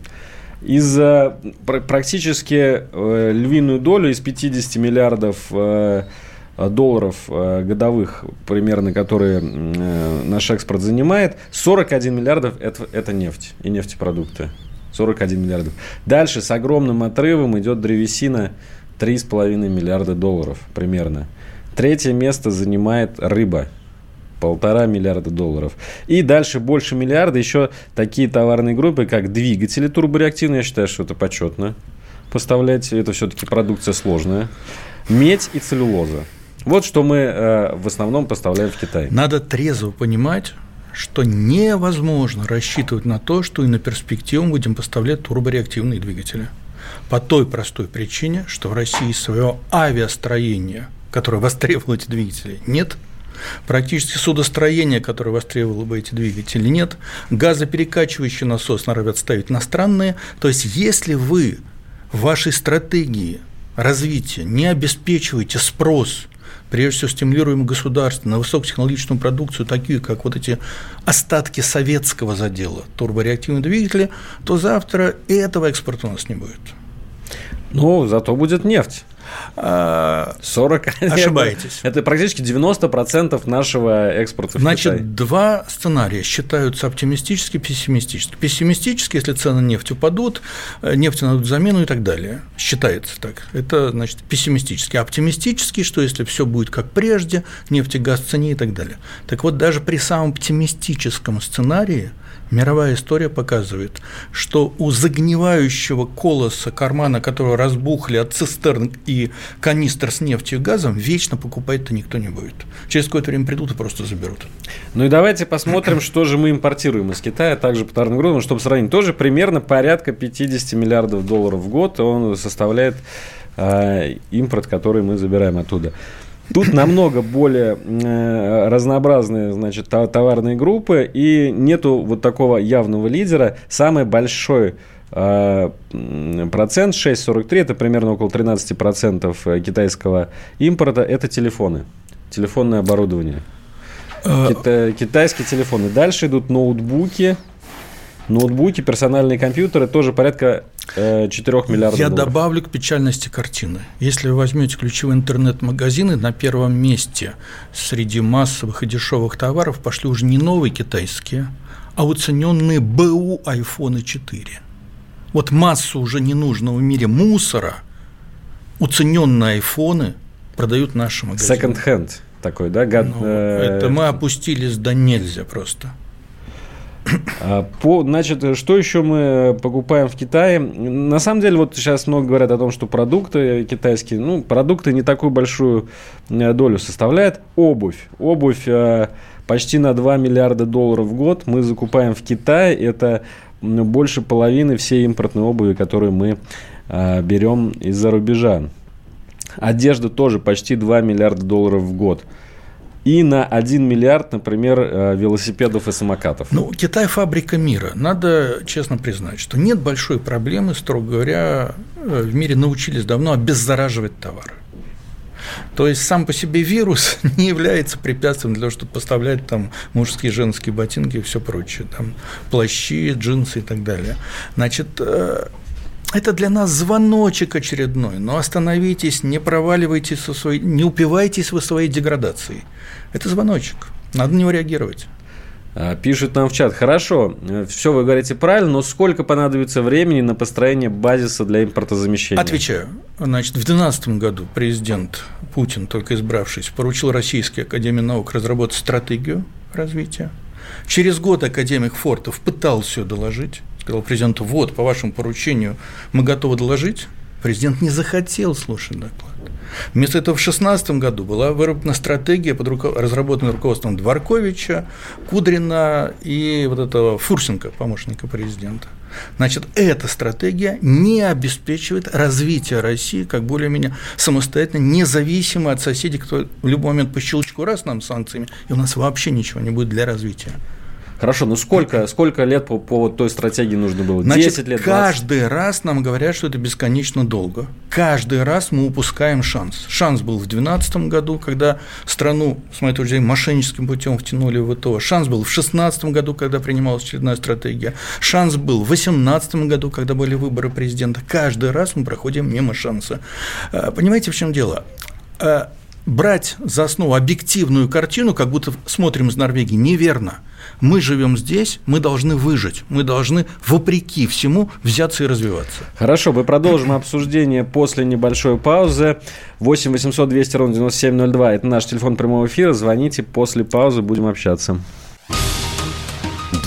из-за 0.61 1.37
практически 1.65 2.83
э, 2.91 3.31
львиную 3.33 3.79
долю 3.79 4.09
из 4.09 4.19
50 4.19 4.75
миллиардов 4.77 5.47
э, 5.51 6.03
долларов 6.57 7.15
э, 7.27 7.63
годовых, 7.63 8.25
примерно, 8.47 8.93
которые 8.93 9.41
наш 9.41 10.49
экспорт 10.51 10.81
занимает, 10.81 11.37
41 11.51 12.15
миллиардов 12.15 12.59
это, 12.59 12.87
это 12.91 13.13
нефть 13.13 13.53
и 13.63 13.69
нефтепродукты. 13.69 14.49
41 14.93 15.41
миллиардов. 15.41 15.73
Дальше 16.05 16.41
с 16.41 16.49
огромным 16.51 17.03
отрывом 17.03 17.59
идет 17.59 17.81
древесина 17.81 18.51
3,5 18.99 19.55
миллиарда 19.67 20.15
долларов 20.15 20.59
примерно. 20.73 21.27
Третье 21.75 22.13
место 22.13 22.51
занимает 22.51 23.19
рыба 23.19 23.67
полтора 24.45 24.85
миллиарда 24.85 25.31
долларов. 25.31 25.73
И 26.05 26.21
дальше 26.21 26.59
больше 26.59 26.93
миллиарда 26.93 27.39
еще 27.39 27.71
такие 27.95 28.27
товарные 28.27 28.75
группы, 28.75 29.07
как 29.07 29.33
двигатели 29.33 29.87
турбореактивные. 29.87 30.57
Я 30.57 30.63
считаю, 30.63 30.87
что 30.87 31.01
это 31.01 31.15
почетно 31.15 31.73
поставлять. 32.31 32.93
Это 32.93 33.11
все-таки 33.11 33.47
продукция 33.47 33.95
сложная. 33.95 34.47
Медь 35.09 35.49
и 35.53 35.59
целлюлоза. 35.59 36.25
Вот 36.63 36.85
что 36.85 37.01
мы 37.01 37.17
э, 37.17 37.75
в 37.75 37.87
основном 37.87 38.27
поставляем 38.27 38.69
в 38.69 38.77
Китай. 38.77 39.07
Надо 39.09 39.39
трезво 39.39 39.89
понимать, 39.89 40.53
что 40.93 41.23
невозможно 41.23 42.45
рассчитывать 42.47 43.05
на 43.05 43.17
то, 43.17 43.41
что 43.41 43.63
и 43.63 43.67
на 43.67 43.79
перспективу 43.79 44.45
будем 44.45 44.75
поставлять 44.75 45.23
турбореактивные 45.23 45.99
двигатели. 45.99 46.49
По 47.09 47.19
той 47.19 47.47
простой 47.47 47.87
причине, 47.87 48.45
что 48.47 48.69
в 48.69 48.73
России 48.73 49.11
свое 49.11 49.57
авиастроение, 49.71 50.87
которое 51.09 51.37
востребовало 51.39 51.95
эти 51.95 52.07
двигатели, 52.07 52.59
нет– 52.67 52.95
Практически 53.67 54.17
судостроение, 54.17 54.99
которое 54.99 55.31
востребовало 55.31 55.85
бы 55.85 55.99
эти 55.99 56.13
двигатели, 56.13 56.67
нет. 56.67 56.97
Газоперекачивающий 57.29 58.45
насос 58.45 58.85
норовят 58.87 59.17
ставить 59.17 59.51
иностранные. 59.51 60.15
То 60.39 60.47
есть, 60.47 60.65
если 60.65 61.13
вы 61.13 61.59
в 62.11 62.21
вашей 62.21 62.51
стратегии 62.51 63.39
развития 63.75 64.43
не 64.43 64.67
обеспечиваете 64.67 65.59
спрос 65.59 66.27
прежде 66.69 66.97
всего 66.97 67.09
стимулируем 67.09 67.65
государство 67.65 68.27
на 68.27 68.39
высокотехнологичную 68.39 69.19
продукцию, 69.19 69.65
такие 69.65 69.99
как 69.99 70.25
вот 70.25 70.35
эти 70.35 70.59
остатки 71.05 71.61
советского 71.61 72.35
задела, 72.35 72.83
турбореактивные 72.97 73.61
двигатели, 73.61 74.09
то 74.45 74.57
завтра 74.57 75.15
этого 75.27 75.67
экспорта 75.67 76.07
у 76.07 76.11
нас 76.11 76.27
не 76.27 76.35
будет. 76.35 76.59
Ну, 77.71 78.07
зато 78.07 78.35
будет 78.35 78.63
нефть. 78.63 79.05
40 79.55 80.87
Ошибаетесь. 81.01 81.79
Это, 81.79 81.99
это 81.99 82.01
практически 82.03 82.41
90% 82.41 83.49
нашего 83.49 84.11
экспорта 84.11 84.59
Значит, 84.59 85.15
два 85.15 85.65
сценария 85.67 86.23
считаются 86.23 86.87
оптимистически, 86.87 87.57
пессимистически. 87.57 88.35
Пессимистически, 88.35 89.17
если 89.17 89.33
цены 89.33 89.61
нефти 89.61 89.93
упадут, 89.93 90.41
э, 90.81 90.95
нефть 90.95 91.21
найдут 91.21 91.45
замену 91.45 91.81
и 91.81 91.85
так 91.85 92.03
далее. 92.03 92.41
Считается 92.57 93.19
так. 93.19 93.47
Это, 93.53 93.91
значит, 93.91 94.19
пессимистически. 94.29 94.97
Оптимистически, 94.97 95.83
что 95.83 96.01
если 96.01 96.23
все 96.23 96.45
будет 96.45 96.69
как 96.69 96.91
прежде, 96.91 97.43
нефть 97.69 97.95
и 97.95 97.99
газ 97.99 98.21
в 98.21 98.27
цене 98.27 98.51
и 98.51 98.55
так 98.55 98.73
далее. 98.73 98.97
Так 99.27 99.43
вот, 99.43 99.57
даже 99.57 99.81
при 99.81 99.97
самом 99.97 100.31
оптимистическом 100.31 101.41
сценарии– 101.41 102.11
Мировая 102.51 102.93
история 102.93 103.29
показывает, 103.29 104.01
что 104.31 104.73
у 104.77 104.91
загнивающего 104.91 106.05
колоса 106.05 106.71
кармана, 106.71 107.19
который 107.19 107.55
разбухли 107.55 108.17
от 108.17 108.33
цистерн 108.33 108.93
и 109.05 109.31
канистр 109.59 110.11
с 110.11 110.21
нефтью 110.21 110.59
и 110.59 110.61
газом, 110.61 110.95
вечно 110.95 111.37
покупать-то 111.37 111.93
никто 111.93 112.17
не 112.17 112.29
будет. 112.29 112.55
Через 112.87 113.05
какое-то 113.05 113.31
время 113.31 113.45
придут 113.45 113.71
и 113.71 113.73
просто 113.73 114.05
заберут. 114.05 114.45
Ну 114.93 115.05
и 115.05 115.09
давайте 115.09 115.45
посмотрим, 115.45 116.01
что 116.01 116.25
же 116.25 116.37
мы 116.37 116.51
импортируем 116.51 117.11
из 117.11 117.21
Китая, 117.21 117.55
также 117.55 117.85
по 117.85 117.93
товарным 117.93 118.19
грузам, 118.19 118.41
чтобы 118.41 118.61
сравнить. 118.61 118.91
Тоже 118.91 119.13
примерно 119.13 119.59
порядка 119.59 120.11
50 120.11 120.73
миллиардов 120.73 121.25
долларов 121.25 121.61
в 121.61 121.67
год 121.69 121.99
он 121.99 122.37
составляет 122.37 122.95
э, 123.57 124.17
импорт, 124.31 124.67
который 124.67 125.01
мы 125.01 125.17
забираем 125.17 125.57
оттуда. 125.57 125.93
Тут 126.53 126.73
намного 126.73 127.21
более 127.21 127.77
э, 127.83 128.67
разнообразные, 128.69 129.51
значит, 129.53 129.89
товарные 129.89 130.55
группы, 130.55 131.09
и 131.11 131.51
нету 131.51 131.97
вот 131.99 132.21
такого 132.21 132.57
явного 132.57 133.07
лидера. 133.07 133.57
Самый 133.67 134.05
большой 134.05 134.75
э, 135.11 135.69
процент, 136.51 136.93
6,43, 136.93 137.57
это 137.59 137.75
примерно 137.75 138.11
около 138.11 138.29
13% 138.29 139.35
э, 139.45 139.59
китайского 139.59 140.29
импорта, 140.59 141.01
это 141.01 141.27
телефоны, 141.27 141.85
телефонное 142.29 142.79
оборудование. 142.79 143.41
Кита- 144.23 144.91
китайские 144.91 145.45
телефоны. 145.45 145.89
Дальше 145.89 146.25
идут 146.25 146.49
ноутбуки, 146.49 147.37
ноутбуки, 148.27 148.81
персональные 148.81 149.37
компьютеры, 149.37 149.87
тоже 149.87 150.13
порядка 150.13 150.45
э, 150.45 150.61
4 150.93 151.63
миллиардов 151.67 151.99
Я 151.99 152.09
долларов. 152.09 152.27
добавлю 152.27 152.61
к 152.61 152.69
печальности 152.69 153.29
картины. 153.29 153.79
Если 153.99 154.29
вы 154.29 154.35
возьмете 154.35 154.77
ключевые 154.77 155.17
интернет-магазины, 155.17 156.15
на 156.15 156.31
первом 156.31 156.73
месте 156.75 157.33
среди 157.73 158.21
массовых 158.21 158.83
и 158.83 158.85
дешевых 158.85 159.37
товаров 159.37 159.79
пошли 159.79 160.09
уже 160.09 160.25
не 160.25 160.37
новые 160.37 160.71
китайские, 160.71 161.47
а 161.95 162.05
уцененные 162.05 162.79
БУ 162.79 163.41
iPhone 163.45 164.01
4. 164.01 164.59
Вот 165.33 165.51
массу 165.51 165.99
уже 165.99 166.21
ненужного 166.21 166.77
в 166.77 166.81
мире 166.81 167.07
мусора 167.07 167.75
уцененные 168.79 169.55
айфоны 169.55 170.13
продают 170.55 170.91
в 170.91 170.95
нашем 170.95 171.29
магазине. 171.29 171.59
Second 171.59 171.77
hand 171.85 172.11
такой, 172.41 172.69
да? 172.69 172.85
Гад, 172.85 173.07
ну, 173.07 173.25
э... 173.25 173.77
Это 173.77 173.89
мы 173.89 174.07
опустились 174.07 174.77
до 174.77 174.93
нельзя 174.93 175.43
просто. 175.43 175.89
А, 177.41 177.67
по, 177.81 178.01
значит, 178.01 178.57
что 178.57 178.77
еще 178.77 179.01
мы 179.01 179.57
покупаем 179.61 180.07
в 180.07 180.15
Китае? 180.15 180.59
На 180.59 181.19
самом 181.19 181.41
деле, 181.41 181.57
вот 181.57 181.75
сейчас 181.75 182.07
много 182.07 182.27
говорят 182.27 182.51
о 182.51 182.57
том, 182.57 182.71
что 182.71 182.87
продукты 182.87 183.65
китайские, 183.65 184.19
ну, 184.19 184.41
продукты 184.41 184.93
не 184.93 185.01
такую 185.01 185.29
большую 185.29 185.89
э, 186.29 186.53
долю 186.53 186.79
составляют. 186.79 187.41
Обувь. 187.55 188.07
Обувь 188.19 188.67
э, 188.67 189.09
почти 189.47 189.77
на 189.77 189.93
2 189.93 190.17
миллиарда 190.17 190.65
долларов 190.65 191.07
в 191.07 191.13
год 191.13 191.43
мы 191.45 191.61
закупаем 191.61 192.15
в 192.15 192.21
Китае. 192.21 192.75
Это 192.75 193.23
больше 193.61 194.21
половины 194.21 194.77
всей 194.77 195.05
импортной 195.05 195.43
обуви, 195.43 195.73
которую 195.73 196.11
мы 196.11 196.37
э, 196.87 197.21
берем 197.21 197.69
из-за 197.69 198.11
рубежа. 198.11 198.63
Одежда 199.57 200.09
тоже 200.09 200.39
почти 200.39 200.75
2 200.75 201.01
миллиарда 201.01 201.45
долларов 201.45 201.83
в 201.83 201.93
год 201.95 202.23
и 203.05 203.21
на 203.21 203.45
1 203.45 203.87
миллиард, 203.87 204.33
например, 204.33 204.79
э, 204.79 205.15
велосипедов 205.15 205.87
и 205.87 205.91
самокатов. 205.91 206.47
Ну, 206.51 206.71
Китай– 206.71 207.05
фабрика 207.07 207.55
мира. 207.55 207.91
Надо 207.93 208.63
честно 208.65 208.97
признать, 208.97 209.39
что 209.39 209.59
нет 209.59 209.79
большой 209.79 210.19
проблемы, 210.19 210.73
строго 210.73 211.11
говоря, 211.11 211.75
э, 211.95 212.21
в 212.23 212.33
мире 212.33 212.55
научились 212.55 213.05
давно 213.05 213.31
обеззараживать 213.33 214.19
товары. 214.19 214.53
То 215.75 215.87
есть 215.87 216.01
сам 216.01 216.25
по 216.25 216.33
себе 216.33 216.63
вирус 216.63 217.19
не 217.37 217.47
является 217.47 217.99
препятствием 217.99 218.55
для 218.55 218.61
того, 218.61 218.71
чтобы 218.71 218.91
поставлять 218.91 219.45
там 219.45 219.71
мужские, 219.93 220.31
женские 220.31 220.73
ботинки 220.73 221.17
и 221.17 221.21
все 221.21 221.39
прочее, 221.39 221.87
там 221.95 222.15
плащи, 222.49 223.13
джинсы 223.15 223.59
и 223.59 223.61
так 223.61 223.83
далее. 223.83 224.17
Значит, 224.55 224.87
э, 224.99 225.47
это 226.13 226.33
для 226.33 226.49
нас 226.49 226.69
звоночек 226.69 227.55
очередной, 227.55 228.19
но 228.19 228.37
остановитесь, 228.37 229.23
не 229.23 229.39
проваливайтесь 229.39 230.19
со 230.19 230.33
своей, 230.33 230.59
не 230.59 230.83
упивайтесь 230.83 231.51
вы 231.51 231.61
своей 231.61 231.89
деградацией. 231.89 232.63
Это 233.13 233.29
звоночек, 233.29 233.87
надо 234.13 234.33
на 234.33 234.39
него 234.39 234.51
реагировать. 234.51 235.07
А, 235.77 235.95
пишут 235.95 236.35
нам 236.35 236.47
в 236.47 236.53
чат. 236.53 236.73
Хорошо, 236.73 237.37
все 237.67 237.91
вы 237.91 238.03
говорите 238.03 238.33
правильно, 238.33 238.71
но 238.71 238.81
сколько 238.81 239.25
понадобится 239.25 239.81
времени 239.81 240.21
на 240.21 240.33
построение 240.33 240.89
базиса 240.89 241.43
для 241.43 241.65
импортозамещения? 241.65 242.41
Отвечаю. 242.41 242.87
Значит, 243.19 243.51
в 243.51 243.65
2012 243.65 244.07
году 244.17 244.47
президент 244.55 245.25
Путин, 245.53 245.87
только 245.87 246.15
избравшись, 246.15 246.69
поручил 246.69 247.11
Российской 247.11 247.61
Академии 247.61 248.01
наук 248.01 248.33
разработать 248.33 248.77
стратегию 248.77 249.43
развития. 249.73 250.31
Через 250.87 251.19
год 251.19 251.43
академик 251.43 251.93
Фортов 251.93 252.39
пытался 252.39 253.01
ее 253.01 253.05
доложить 253.05 253.61
сказал 253.85 254.01
президенту, 254.01 254.43
вот, 254.43 254.75
по 254.75 254.83
вашему 254.83 255.13
поручению 255.13 255.77
мы 256.11 256.23
готовы 256.23 256.57
доложить, 256.57 257.07
президент 257.43 257.81
не 257.81 257.91
захотел 257.91 258.55
слушать 258.55 258.99
доклад. 258.99 259.35
Вместо 259.93 260.17
этого 260.17 260.33
в 260.33 260.39
2016 260.39 260.91
году 260.91 261.23
была 261.23 261.51
выработана 261.51 261.93
стратегия, 261.93 262.55
под 262.55 262.67
руко... 262.67 262.91
разработанная 262.95 263.53
руководством 263.53 263.95
Дворковича, 263.95 264.87
Кудрина 265.29 266.13
и 266.23 266.65
вот 266.67 266.79
этого 266.79 267.19
Фурсенко, 267.19 267.69
помощника 267.77 268.25
президента. 268.25 268.87
Значит, 269.37 269.67
эта 269.75 270.07
стратегия 270.07 270.79
не 270.81 271.21
обеспечивает 271.21 272.07
развитие 272.07 272.79
России 272.79 273.23
как 273.23 273.43
более-менее 273.43 273.95
самостоятельно, 274.17 274.81
независимо 274.81 275.71
от 275.71 275.79
соседей, 275.79 276.17
кто 276.17 276.47
в 276.63 276.67
любой 276.67 276.93
момент 276.93 277.13
по 277.13 277.19
щелчку 277.19 277.65
раз 277.65 277.85
нам 277.85 278.01
санкциями, 278.01 278.47
и 278.67 278.73
у 278.73 278.77
нас 278.77 278.95
вообще 278.95 279.29
ничего 279.29 279.61
не 279.61 279.69
будет 279.69 279.89
для 279.89 280.07
развития. 280.07 280.53
Хорошо, 281.19 281.45
ну 281.45 281.55
сколько, 281.55 282.07
сколько 282.07 282.43
лет 282.43 282.67
по, 282.67 282.77
по 282.77 283.09
той 283.09 283.29
стратегии 283.29 283.75
нужно 283.75 284.03
было? 284.03 284.23
10 284.23 284.33
Значит, 284.33 284.67
лет? 284.67 284.81
20? 284.81 284.85
Каждый 284.85 285.47
раз 285.47 285.83
нам 285.83 286.03
говорят, 286.03 286.35
что 286.35 286.47
это 286.47 286.57
бесконечно 286.57 287.25
долго. 287.25 287.67
Каждый 287.89 288.43
раз 288.43 288.71
мы 288.71 288.87
упускаем 288.87 289.41
шанс. 289.41 289.85
Шанс 289.87 290.21
был 290.21 290.37
в 290.37 290.47
2012 290.47 290.95
году, 291.07 291.39
когда 291.39 291.79
страну, 292.05 292.59
с 292.77 292.81
моей 292.81 292.93
точки 292.93 293.11
зрения, 293.11 293.25
мошенническим 293.25 293.87
путем 293.87 294.17
втянули 294.17 294.59
в 294.59 294.75
ВТО. 294.75 294.99
Шанс 294.99 295.27
был 295.27 295.39
в 295.39 295.47
2016 295.47 296.05
году, 296.05 296.33
когда 296.33 296.59
принималась 296.59 297.03
очередная 297.03 297.37
стратегия. 297.37 297.93
Шанс 298.19 298.57
был 298.57 298.83
в 298.83 298.87
2018 298.87 299.55
году, 299.67 299.89
когда 299.89 300.13
были 300.13 300.35
выборы 300.35 300.69
президента. 300.69 301.21
Каждый 301.25 301.71
раз 301.71 301.95
мы 301.95 302.03
проходим 302.03 302.51
мимо 302.51 302.73
шанса. 302.73 303.21
А, 303.71 303.91
понимаете, 303.91 304.31
в 304.31 304.35
чем 304.35 304.51
дело? 304.51 304.83
Брать 306.05 306.55
за 306.63 306.83
основу 306.83 307.15
объективную 307.15 307.89
картину, 307.89 308.35
как 308.35 308.49
будто 308.49 308.71
смотрим 308.85 309.29
из 309.29 309.37
Норвегии, 309.37 309.73
неверно. 309.75 310.39
Мы 310.79 311.01
живем 311.01 311.35
здесь, 311.35 311.79
мы 311.87 311.99
должны 311.99 312.35
выжить, 312.35 312.83
мы 312.89 313.01
должны, 313.01 313.47
вопреки 313.65 314.27
всему, 314.27 314.69
взяться 314.83 315.23
и 315.23 315.27
развиваться. 315.27 315.83
Хорошо, 315.95 316.31
мы 316.31 316.43
продолжим 316.43 316.91
обсуждение 316.91 317.63
после 317.63 318.05
небольшой 318.05 318.57
паузы. 318.57 319.17
8 319.59 319.91
800 319.91 320.29
200 320.29 320.57
ровно 320.57 320.75
9702– 320.75 321.53
это 321.55 321.65
наш 321.65 321.85
телефон 321.85 322.17
прямого 322.17 322.45
эфира. 322.45 322.73
Звоните 322.73 323.23
после 323.23 323.63
паузы, 323.63 324.03
будем 324.03 324.27
общаться. 324.27 324.79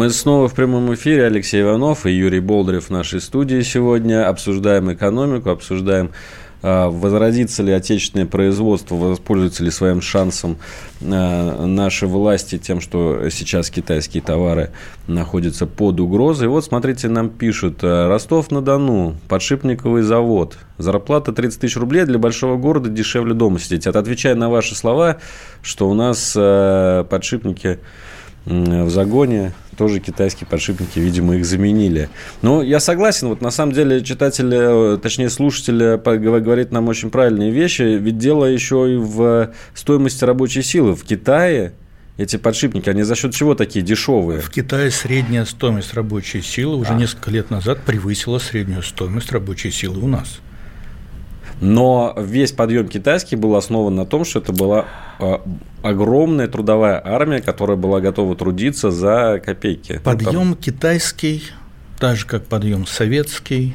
Мы 0.00 0.08
снова 0.08 0.48
в 0.48 0.54
прямом 0.54 0.94
эфире. 0.94 1.26
Алексей 1.26 1.60
Иванов 1.60 2.06
и 2.06 2.10
Юрий 2.10 2.40
Болдырев 2.40 2.86
в 2.86 2.90
нашей 2.90 3.20
студии 3.20 3.60
сегодня. 3.60 4.26
Обсуждаем 4.26 4.90
экономику, 4.90 5.50
обсуждаем 5.50 6.12
а, 6.62 6.88
возродится 6.88 7.62
ли 7.62 7.70
отечественное 7.70 8.24
производство, 8.24 8.94
воспользуются 8.94 9.62
ли 9.62 9.70
своим 9.70 10.00
шансом 10.00 10.56
а, 11.02 11.66
наши 11.66 12.06
власти 12.06 12.56
тем, 12.56 12.80
что 12.80 13.28
сейчас 13.28 13.68
китайские 13.68 14.22
товары 14.22 14.70
находятся 15.06 15.66
под 15.66 16.00
угрозой. 16.00 16.48
вот, 16.48 16.64
смотрите, 16.64 17.10
нам 17.10 17.28
пишут, 17.28 17.80
а, 17.82 18.08
Ростов-на-Дону, 18.08 19.16
подшипниковый 19.28 20.00
завод, 20.00 20.56
зарплата 20.78 21.34
30 21.34 21.60
тысяч 21.60 21.76
рублей 21.76 22.06
для 22.06 22.18
большого 22.18 22.56
города 22.56 22.88
дешевле 22.88 23.34
дома 23.34 23.58
сидеть. 23.58 23.86
Это 23.86 23.98
отвечая 23.98 24.34
на 24.34 24.48
ваши 24.48 24.74
слова, 24.74 25.18
что 25.60 25.90
у 25.90 25.92
нас 25.92 26.32
подшипники 26.32 27.80
в 28.46 28.88
загоне 28.88 29.52
тоже 29.80 29.98
китайские 29.98 30.46
подшипники, 30.46 30.98
видимо, 30.98 31.36
их 31.36 31.46
заменили. 31.46 32.10
Ну, 32.42 32.60
я 32.60 32.80
согласен, 32.80 33.28
вот 33.28 33.40
на 33.40 33.50
самом 33.50 33.72
деле 33.72 34.04
читатель, 34.04 34.50
э, 34.52 34.98
точнее 35.02 35.30
слушатель 35.30 35.96
говорит 35.96 36.70
нам 36.70 36.88
очень 36.88 37.08
правильные 37.08 37.50
вещи, 37.50 37.80
ведь 37.80 38.18
дело 38.18 38.44
еще 38.44 38.92
и 38.92 38.96
в 38.98 39.54
стоимости 39.72 40.22
рабочей 40.22 40.60
силы. 40.60 40.94
В 40.94 41.02
Китае 41.02 41.72
эти 42.18 42.36
подшипники, 42.36 42.90
они 42.90 43.04
за 43.04 43.14
счет 43.14 43.34
чего 43.34 43.54
такие 43.54 43.82
дешевые? 43.82 44.42
В 44.42 44.50
Китае 44.50 44.90
средняя 44.90 45.46
стоимость 45.46 45.94
рабочей 45.94 46.42
силы 46.42 46.76
уже 46.76 46.90
а. 46.92 46.96
несколько 46.96 47.30
лет 47.30 47.48
назад 47.48 47.80
превысила 47.86 48.38
среднюю 48.38 48.82
стоимость 48.82 49.32
рабочей 49.32 49.70
силы 49.70 50.04
у 50.04 50.08
нас. 50.08 50.40
Но 51.60 52.14
весь 52.18 52.52
подъем 52.52 52.88
китайский 52.88 53.36
был 53.36 53.56
основан 53.56 53.94
на 53.94 54.06
том, 54.06 54.24
что 54.24 54.38
это 54.38 54.52
была 54.52 54.86
а, 55.18 55.42
огромная 55.82 56.48
трудовая 56.48 57.00
армия, 57.04 57.40
которая 57.40 57.76
была 57.76 58.00
готова 58.00 58.36
трудиться 58.36 58.90
за 58.90 59.40
копейки. 59.44 60.00
Подъем 60.02 60.54
китайский, 60.54 61.44
так 61.98 62.16
же 62.16 62.26
как 62.26 62.46
подъем 62.46 62.86
советский, 62.86 63.74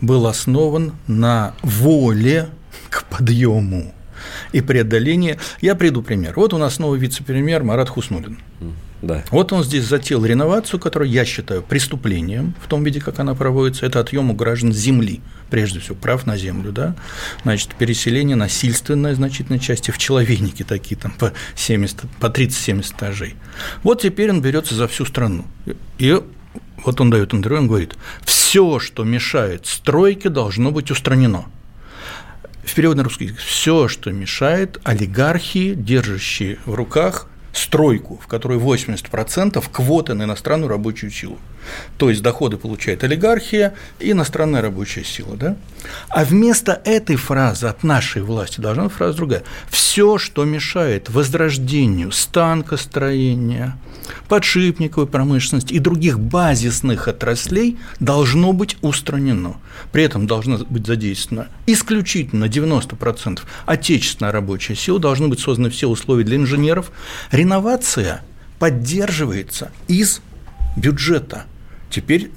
был 0.00 0.26
основан 0.26 0.92
на 1.06 1.54
воле 1.62 2.48
к 2.90 3.04
подъему 3.04 3.92
и 4.52 4.60
преодолению. 4.60 5.38
Я 5.60 5.74
приду 5.74 6.02
пример. 6.02 6.34
Вот 6.36 6.54
у 6.54 6.58
нас 6.58 6.78
новый 6.78 6.98
вице-премьер 6.98 7.62
Марат 7.62 7.88
Хуснулин. 7.88 8.38
Да. 9.02 9.24
Вот 9.30 9.52
он 9.52 9.62
здесь 9.62 9.84
затеял 9.84 10.24
реновацию, 10.24 10.80
которую 10.80 11.10
я 11.10 11.24
считаю 11.24 11.62
преступлением 11.62 12.54
в 12.62 12.66
том 12.66 12.82
виде, 12.82 13.00
как 13.00 13.18
она 13.18 13.34
проводится. 13.34 13.84
Это 13.84 14.00
отъем 14.00 14.30
у 14.30 14.34
граждан 14.34 14.72
земли, 14.72 15.20
прежде 15.50 15.80
всего, 15.80 15.96
прав 15.96 16.26
на 16.26 16.36
землю, 16.36 16.72
да. 16.72 16.96
Значит, 17.42 17.74
переселение 17.74 18.36
насильственное 18.36 19.14
значительной 19.14 19.58
части 19.58 19.90
в 19.90 19.98
человейники 19.98 20.62
такие 20.62 20.96
там 20.96 21.12
по 21.12 21.32
70, 21.54 22.08
по 22.20 22.26
30-70 22.26 22.94
этажей. 22.96 23.36
Вот 23.82 24.00
теперь 24.00 24.30
он 24.30 24.40
берется 24.40 24.74
за 24.74 24.88
всю 24.88 25.04
страну. 25.04 25.44
И 25.98 26.18
вот 26.84 27.00
он 27.00 27.10
дает 27.10 27.34
интервью, 27.34 27.62
он 27.62 27.68
говорит, 27.68 27.96
все, 28.24 28.78
что 28.78 29.04
мешает 29.04 29.66
стройке, 29.66 30.30
должно 30.30 30.70
быть 30.70 30.90
устранено. 30.90 31.46
В 32.64 32.74
переводе 32.74 32.98
на 32.98 33.04
русский 33.04 33.26
язык, 33.26 33.38
все, 33.38 33.86
что 33.88 34.10
мешает 34.10 34.80
олигархии, 34.84 35.74
держащие 35.74 36.58
в 36.64 36.74
руках 36.74 37.28
стройку, 37.56 38.20
в 38.22 38.26
которой 38.26 38.58
80% 38.58 39.64
квоты 39.72 40.14
на 40.14 40.24
иностранную 40.24 40.68
рабочую 40.68 41.10
силу. 41.10 41.38
То 41.98 42.10
есть 42.10 42.22
доходы 42.22 42.56
получает 42.56 43.02
олигархия 43.02 43.74
и 43.98 44.12
иностранная 44.12 44.62
рабочая 44.62 45.04
сила. 45.04 45.36
Да? 45.36 45.56
А 46.08 46.24
вместо 46.24 46.80
этой 46.84 47.16
фразы 47.16 47.66
от 47.66 47.82
нашей 47.82 48.22
власти 48.22 48.60
должна 48.60 48.84
быть 48.84 48.92
фраза 48.92 49.16
другая. 49.16 49.42
Все, 49.68 50.18
что 50.18 50.44
мешает 50.44 51.08
возрождению 51.08 52.12
станкостроения, 52.12 53.76
подшипниковой 54.28 55.06
промышленности 55.06 55.72
и 55.72 55.78
других 55.78 56.18
базисных 56.18 57.08
отраслей, 57.08 57.78
должно 58.00 58.52
быть 58.52 58.76
устранено. 58.82 59.56
При 59.92 60.02
этом 60.04 60.26
должна 60.26 60.58
быть 60.58 60.86
задействована 60.86 61.48
исключительно 61.66 62.44
90% 62.44 63.40
отечественная 63.66 64.32
рабочая 64.32 64.74
сила, 64.74 64.98
должны 64.98 65.28
быть 65.28 65.40
созданы 65.40 65.70
все 65.70 65.88
условия 65.88 66.24
для 66.24 66.36
инженеров. 66.36 66.90
Реновация 67.30 68.22
поддерживается 68.58 69.70
из 69.88 70.20
бюджета– 70.76 71.44
теперь 71.90 72.30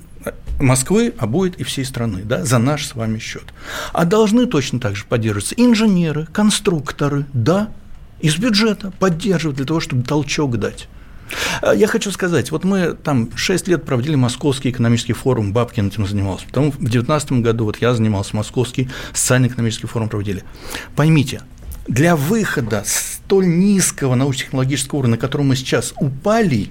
Москвы, 0.60 1.14
а 1.18 1.26
будет 1.26 1.60
и 1.60 1.64
всей 1.64 1.86
страны, 1.86 2.24
да, 2.24 2.44
за 2.44 2.58
наш 2.58 2.86
с 2.86 2.96
вами 2.96 3.20
счет. 3.20 3.46
А 3.94 4.04
должны 4.04 4.46
точно 4.46 4.80
так 4.80 4.96
же 4.96 5.06
поддерживаться 5.06 5.56
инженеры, 5.56 6.28
конструкторы, 6.34 7.26
да, 7.32 7.70
из 8.20 8.36
бюджета 8.36 8.92
поддерживать 9.00 9.56
для 9.56 9.66
того, 9.66 9.80
чтобы 9.80 10.04
толчок 10.04 10.58
дать. 10.58 10.90
А 11.62 11.74
я 11.74 11.88
хочу 11.88 12.12
сказать, 12.12 12.52
вот 12.52 12.64
мы 12.64 12.94
там 12.94 13.30
6 13.36 13.68
лет 13.68 13.86
проводили 13.86 14.16
Московский 14.16 14.70
экономический 14.70 15.14
форум, 15.14 15.54
Бабкин 15.54 15.88
этим 15.88 16.08
занимался, 16.08 16.46
потом 16.46 16.72
в 16.72 16.78
2019 16.78 17.32
году 17.34 17.66
вот 17.66 17.78
я 17.78 17.94
занимался, 17.94 18.36
Московский 18.36 18.90
социально-экономический 19.14 19.88
форум 19.88 20.10
проводили. 20.10 20.44
Поймите, 20.96 21.42
для 21.88 22.16
выхода 22.16 22.84
столь 22.86 23.48
низкого 23.48 24.16
научно-технологического 24.16 25.00
уровня, 25.00 25.16
на 25.16 25.18
котором 25.18 25.48
мы 25.48 25.56
сейчас 25.56 25.94
упали, 26.00 26.70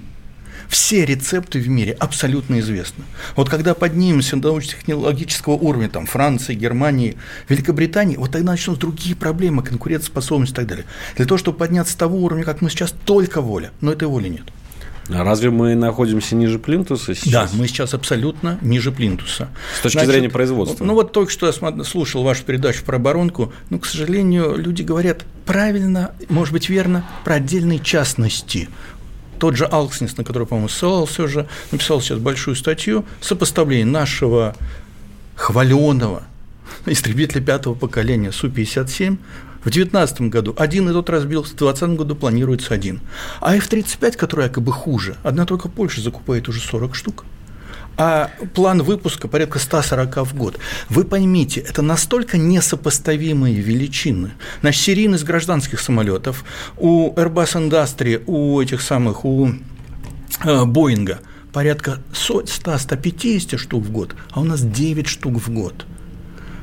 Все 0.69 1.03
рецепты 1.03 1.59
в 1.59 1.67
мире 1.67 1.93
абсолютно 1.93 2.59
известны. 2.59 3.03
Вот 3.35 3.49
когда 3.49 3.73
поднимемся 3.73 4.37
до 4.37 4.49
научно-технологического 4.49 5.53
уровня, 5.53 5.89
там, 5.89 6.05
Франции, 6.05 6.53
Германии, 6.53 7.17
Великобритании, 7.49 8.17
вот 8.17 8.31
тогда 8.31 8.51
начнутся 8.51 8.81
другие 8.81 9.15
проблемы, 9.15 9.63
конкурентоспособность 9.63 10.51
и 10.53 10.55
так 10.55 10.67
далее. 10.67 10.85
Для 11.17 11.25
того, 11.25 11.39
чтобы 11.39 11.57
подняться 11.57 11.93
с 11.93 11.95
того 11.95 12.19
уровня, 12.19 12.43
как 12.43 12.61
мы 12.61 12.69
сейчас, 12.69 12.93
только 13.03 13.41
воля. 13.41 13.71
Но 13.81 13.91
этой 13.91 14.07
воли 14.07 14.29
нет. 14.29 14.43
А 15.11 15.23
разве 15.23 15.49
мы 15.49 15.73
находимся 15.73 16.35
ниже 16.35 16.59
плинтуса 16.59 17.15
сейчас? 17.15 17.51
Да, 17.51 17.57
мы 17.57 17.67
сейчас 17.67 17.95
абсолютно 17.95 18.59
ниже 18.61 18.91
плинтуса. 18.91 19.49
С 19.75 19.81
точки 19.81 19.97
Значит, 19.97 20.11
зрения 20.11 20.29
производства? 20.29 20.85
Ну, 20.85 20.93
вот 20.93 21.11
только 21.11 21.31
что 21.31 21.47
я 21.47 21.83
слушал 21.83 22.23
вашу 22.23 22.43
передачу 22.43 22.83
про 22.85 22.97
оборонку, 22.97 23.51
но, 23.71 23.79
к 23.79 23.87
сожалению, 23.87 24.55
люди 24.55 24.83
говорят 24.83 25.23
правильно, 25.45 26.11
может 26.29 26.53
быть, 26.53 26.69
верно, 26.69 27.05
про 27.25 27.35
отдельные 27.35 27.79
частности. 27.79 28.69
Тот 29.39 29.55
же 29.55 29.65
Алкснис, 29.65 30.17
на 30.17 30.23
который, 30.23 30.45
по-моему, 30.45 30.69
ссылался 30.69 31.23
уже, 31.23 31.47
написал 31.71 32.01
сейчас 32.01 32.19
большую 32.19 32.55
статью 32.55 33.05
сопоставление 33.21 33.85
нашего 33.85 34.55
хваленого 35.35 36.23
истребителя 36.85 37.41
пятого 37.41 37.73
поколения 37.73 38.31
Су-57 38.31 39.17
в 39.59 39.63
2019 39.63 40.21
году 40.21 40.53
один 40.57 40.89
и 40.89 40.93
тот 40.93 41.09
разбился, 41.09 41.53
в 41.53 41.57
2020 41.57 41.97
году 41.97 42.15
планируется 42.15 42.73
один. 42.73 43.01
А 43.41 43.55
F-35, 43.55 44.17
который 44.17 44.45
якобы 44.45 44.71
хуже, 44.71 45.15
одна 45.23 45.45
только 45.45 45.67
Польша 45.67 46.01
закупает 46.01 46.47
уже 46.47 46.59
40 46.59 46.95
штук 46.95 47.25
а 47.99 48.31
план 48.53 48.81
выпуска 48.81 49.27
порядка 49.27 49.59
140 49.59 50.17
в 50.25 50.33
год. 50.35 50.57
Вы 50.87 51.03
поймите, 51.03 51.59
это 51.59 51.81
настолько 51.81 52.37
несопоставимые 52.37 53.55
величины. 53.55 54.31
Значит, 54.61 54.81
серийность 54.81 55.25
гражданских 55.25 55.81
самолетов 55.81 56.45
у 56.77 57.13
Airbus 57.13 57.69
Industry, 57.69 58.23
у 58.25 58.61
этих 58.61 58.81
самых, 58.81 59.25
у 59.25 59.49
э, 60.45 60.65
Боинга 60.65 61.19
порядка 61.51 61.97
100-150 62.13 63.57
штук 63.57 63.83
в 63.83 63.91
год, 63.91 64.15
а 64.31 64.39
у 64.39 64.45
нас 64.45 64.61
9 64.61 65.05
штук 65.05 65.33
в 65.33 65.51
год– 65.51 65.85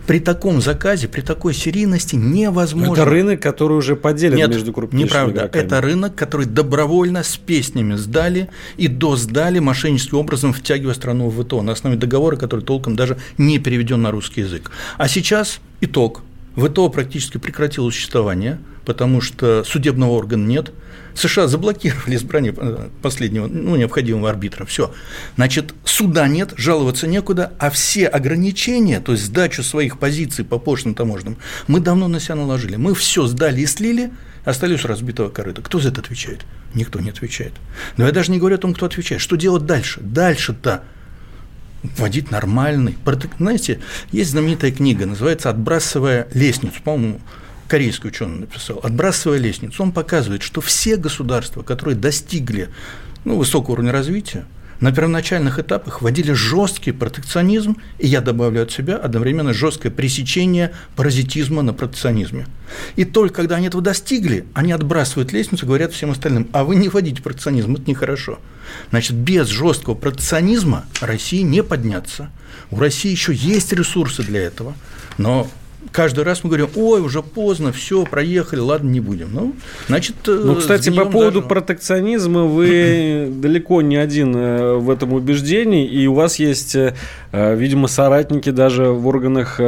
при 0.07 0.21
таком 0.21 0.61
заказе, 0.61 1.09
при 1.09 1.21
такой 1.21 1.53
серийности 1.53 2.15
невозможно. 2.15 2.93
Это 2.93 3.05
рынок, 3.05 3.41
который 3.41 3.77
уже 3.77 3.97
поделен 3.97 4.37
Нет, 4.37 4.51
между 4.51 4.73
крупнейшими 4.73 5.09
неправда. 5.09 5.41
игроками. 5.41 5.65
Это 5.65 5.81
рынок, 5.81 6.15
который 6.15 6.47
добровольно 6.47 7.23
с 7.23 7.37
песнями 7.37 7.95
сдали 7.95 8.49
и 8.77 8.89
досдали 8.89 9.59
мошенническим 9.59 10.19
образом, 10.19 10.53
втягивая 10.53 10.95
страну 10.95 11.29
в 11.29 11.43
ВТО 11.43 11.63
на 11.63 11.73
основе 11.73 11.97
договора, 11.97 12.37
который 12.37 12.65
толком 12.65 12.97
даже 12.97 13.19
не 13.39 13.59
переведен 13.59 14.03
на 14.03 14.11
русский 14.11 14.43
язык. 14.43 14.71
А 14.97 15.09
сейчас 15.09 15.61
итог. 15.81 16.23
ВТО 16.57 16.89
практически 16.89 17.37
прекратило 17.37 17.91
существование, 17.91 18.59
потому 18.87 19.21
что 19.21 19.63
судебного 19.65 20.13
органа 20.13 20.47
нет– 20.47 20.73
США 21.17 21.49
заблокировали 21.49 22.17
избрание 22.17 22.55
э, 22.57 22.89
последнего, 23.03 23.47
ну, 23.47 23.77
необходимого 23.77 24.31
арбитра. 24.31 24.65
Все. 24.67 24.95
Значит, 25.37 25.75
суда 25.85 26.29
нет, 26.29 26.53
жаловаться 26.57 27.07
некуда, 27.07 27.53
а 27.59 27.71
все 27.71 28.07
ограничения, 28.07 29.01
то 29.01 29.13
есть 29.13 29.25
сдачу 29.25 29.63
своих 29.63 29.99
позиций 29.99 30.45
по 30.45 30.59
пошлым 30.59 30.95
таможенным, 30.95 31.39
мы 31.67 31.81
давно 31.81 32.09
на 32.09 32.21
себя 32.21 32.37
наложили. 32.37 32.77
Мы 32.77 32.95
все 32.95 33.27
сдали 33.27 33.63
и 33.63 33.67
слили, 33.67 34.13
остались 34.45 34.85
разбитого 34.85 35.31
корыта. 35.31 35.63
Кто 35.63 35.81
за 35.81 35.89
это 35.89 36.01
отвечает? 36.01 36.45
Никто 36.75 37.01
не 37.01 37.11
отвечает. 37.11 37.55
Но 37.97 38.07
я 38.07 38.13
даже 38.13 38.31
не 38.31 38.39
говорю 38.39 38.57
о 38.57 38.59
том, 38.59 38.75
кто 38.75 38.87
отвечает. 38.87 39.23
Что 39.23 39.37
делать 39.37 39.65
дальше? 39.65 40.01
Дальше-то 40.01 40.83
вводить 41.97 42.31
нормальный. 42.31 42.97
Знаете, 43.39 43.81
есть 44.13 44.31
знаменитая 44.31 44.73
книга, 44.73 45.07
называется 45.07 45.51
«Отбрасывая 45.51 46.29
лестницу», 46.35 46.83
по-моему, 46.83 47.21
корейский 47.69 48.09
ученый 48.09 48.41
написал, 48.41 48.81
отбрасывая 48.83 49.39
лестницу, 49.39 49.83
он 49.83 49.93
показывает, 49.93 50.43
что 50.43 50.61
все 50.61 50.97
государства, 50.97 51.63
которые 51.63 51.97
достигли 51.97 52.69
ну, 53.25 53.37
высокого 53.37 53.73
уровня 53.73 53.93
развития, 53.93 54.45
на 54.81 54.93
первоначальных 54.93 55.59
этапах 55.59 56.03
вводили 56.03 56.33
жесткий 56.33 56.93
протекционизм, 56.93 57.79
и 57.99 58.07
я 58.07 58.21
добавлю 58.21 58.63
от 58.63 58.71
себя 58.71 58.97
одновременно 58.97 59.55
жесткое 59.55 59.91
пресечение 59.91 60.75
паразитизма 60.97 61.63
на 61.63 61.73
протекционизме. 61.73 62.47
И 62.95 63.07
только 63.07 63.37
когда 63.37 63.57
они 63.57 63.69
этого 63.69 63.83
достигли, 63.83 64.45
они 64.53 64.73
отбрасывают 64.73 65.33
лестницу, 65.33 65.65
говорят 65.65 65.93
всем 65.95 66.11
остальным, 66.11 66.49
а 66.53 66.65
вы 66.65 66.77
не 66.77 66.91
вводите 66.91 67.23
протекционизм, 67.23 67.75
это 67.75 67.89
нехорошо. 67.89 68.39
Значит, 68.91 69.15
без 69.17 69.49
жесткого 69.49 69.95
протекционизма 69.95 70.85
России 71.01 71.41
не 71.41 71.63
подняться. 71.63 72.31
У 72.71 72.79
России 72.79 73.11
еще 73.11 73.33
есть 73.33 73.73
ресурсы 73.73 74.23
для 74.23 74.43
этого, 74.43 74.75
но 75.17 75.49
каждый 75.93 76.25
раз 76.25 76.45
мы 76.45 76.51
говорим, 76.51 76.69
ой, 76.77 77.01
уже 77.01 77.23
поздно, 77.23 77.73
все, 77.73 78.05
проехали, 78.05 78.61
ладно, 78.61 78.89
не 78.89 79.01
будем. 79.01 79.33
Ну, 79.33 79.55
значит, 79.89 80.17
э, 80.27 80.41
ну, 80.45 80.57
кстати, 80.57 80.91
по 80.91 81.05
поводу 81.05 81.41
даже... 81.41 81.49
протекционизма 81.49 82.45
вы 82.45 83.29
далеко 83.43 83.83
не 83.83 83.97
один 83.97 84.35
э, 84.37 84.75
в 84.75 84.91
этом 84.91 85.13
убеждении, 85.13 85.87
и 85.87 86.07
у 86.07 86.15
вас 86.15 86.39
есть, 86.39 86.75
э, 86.75 86.95
видимо, 87.33 87.89
соратники 87.89 88.51
даже 88.51 88.91
в 88.91 89.07
органах 89.07 89.61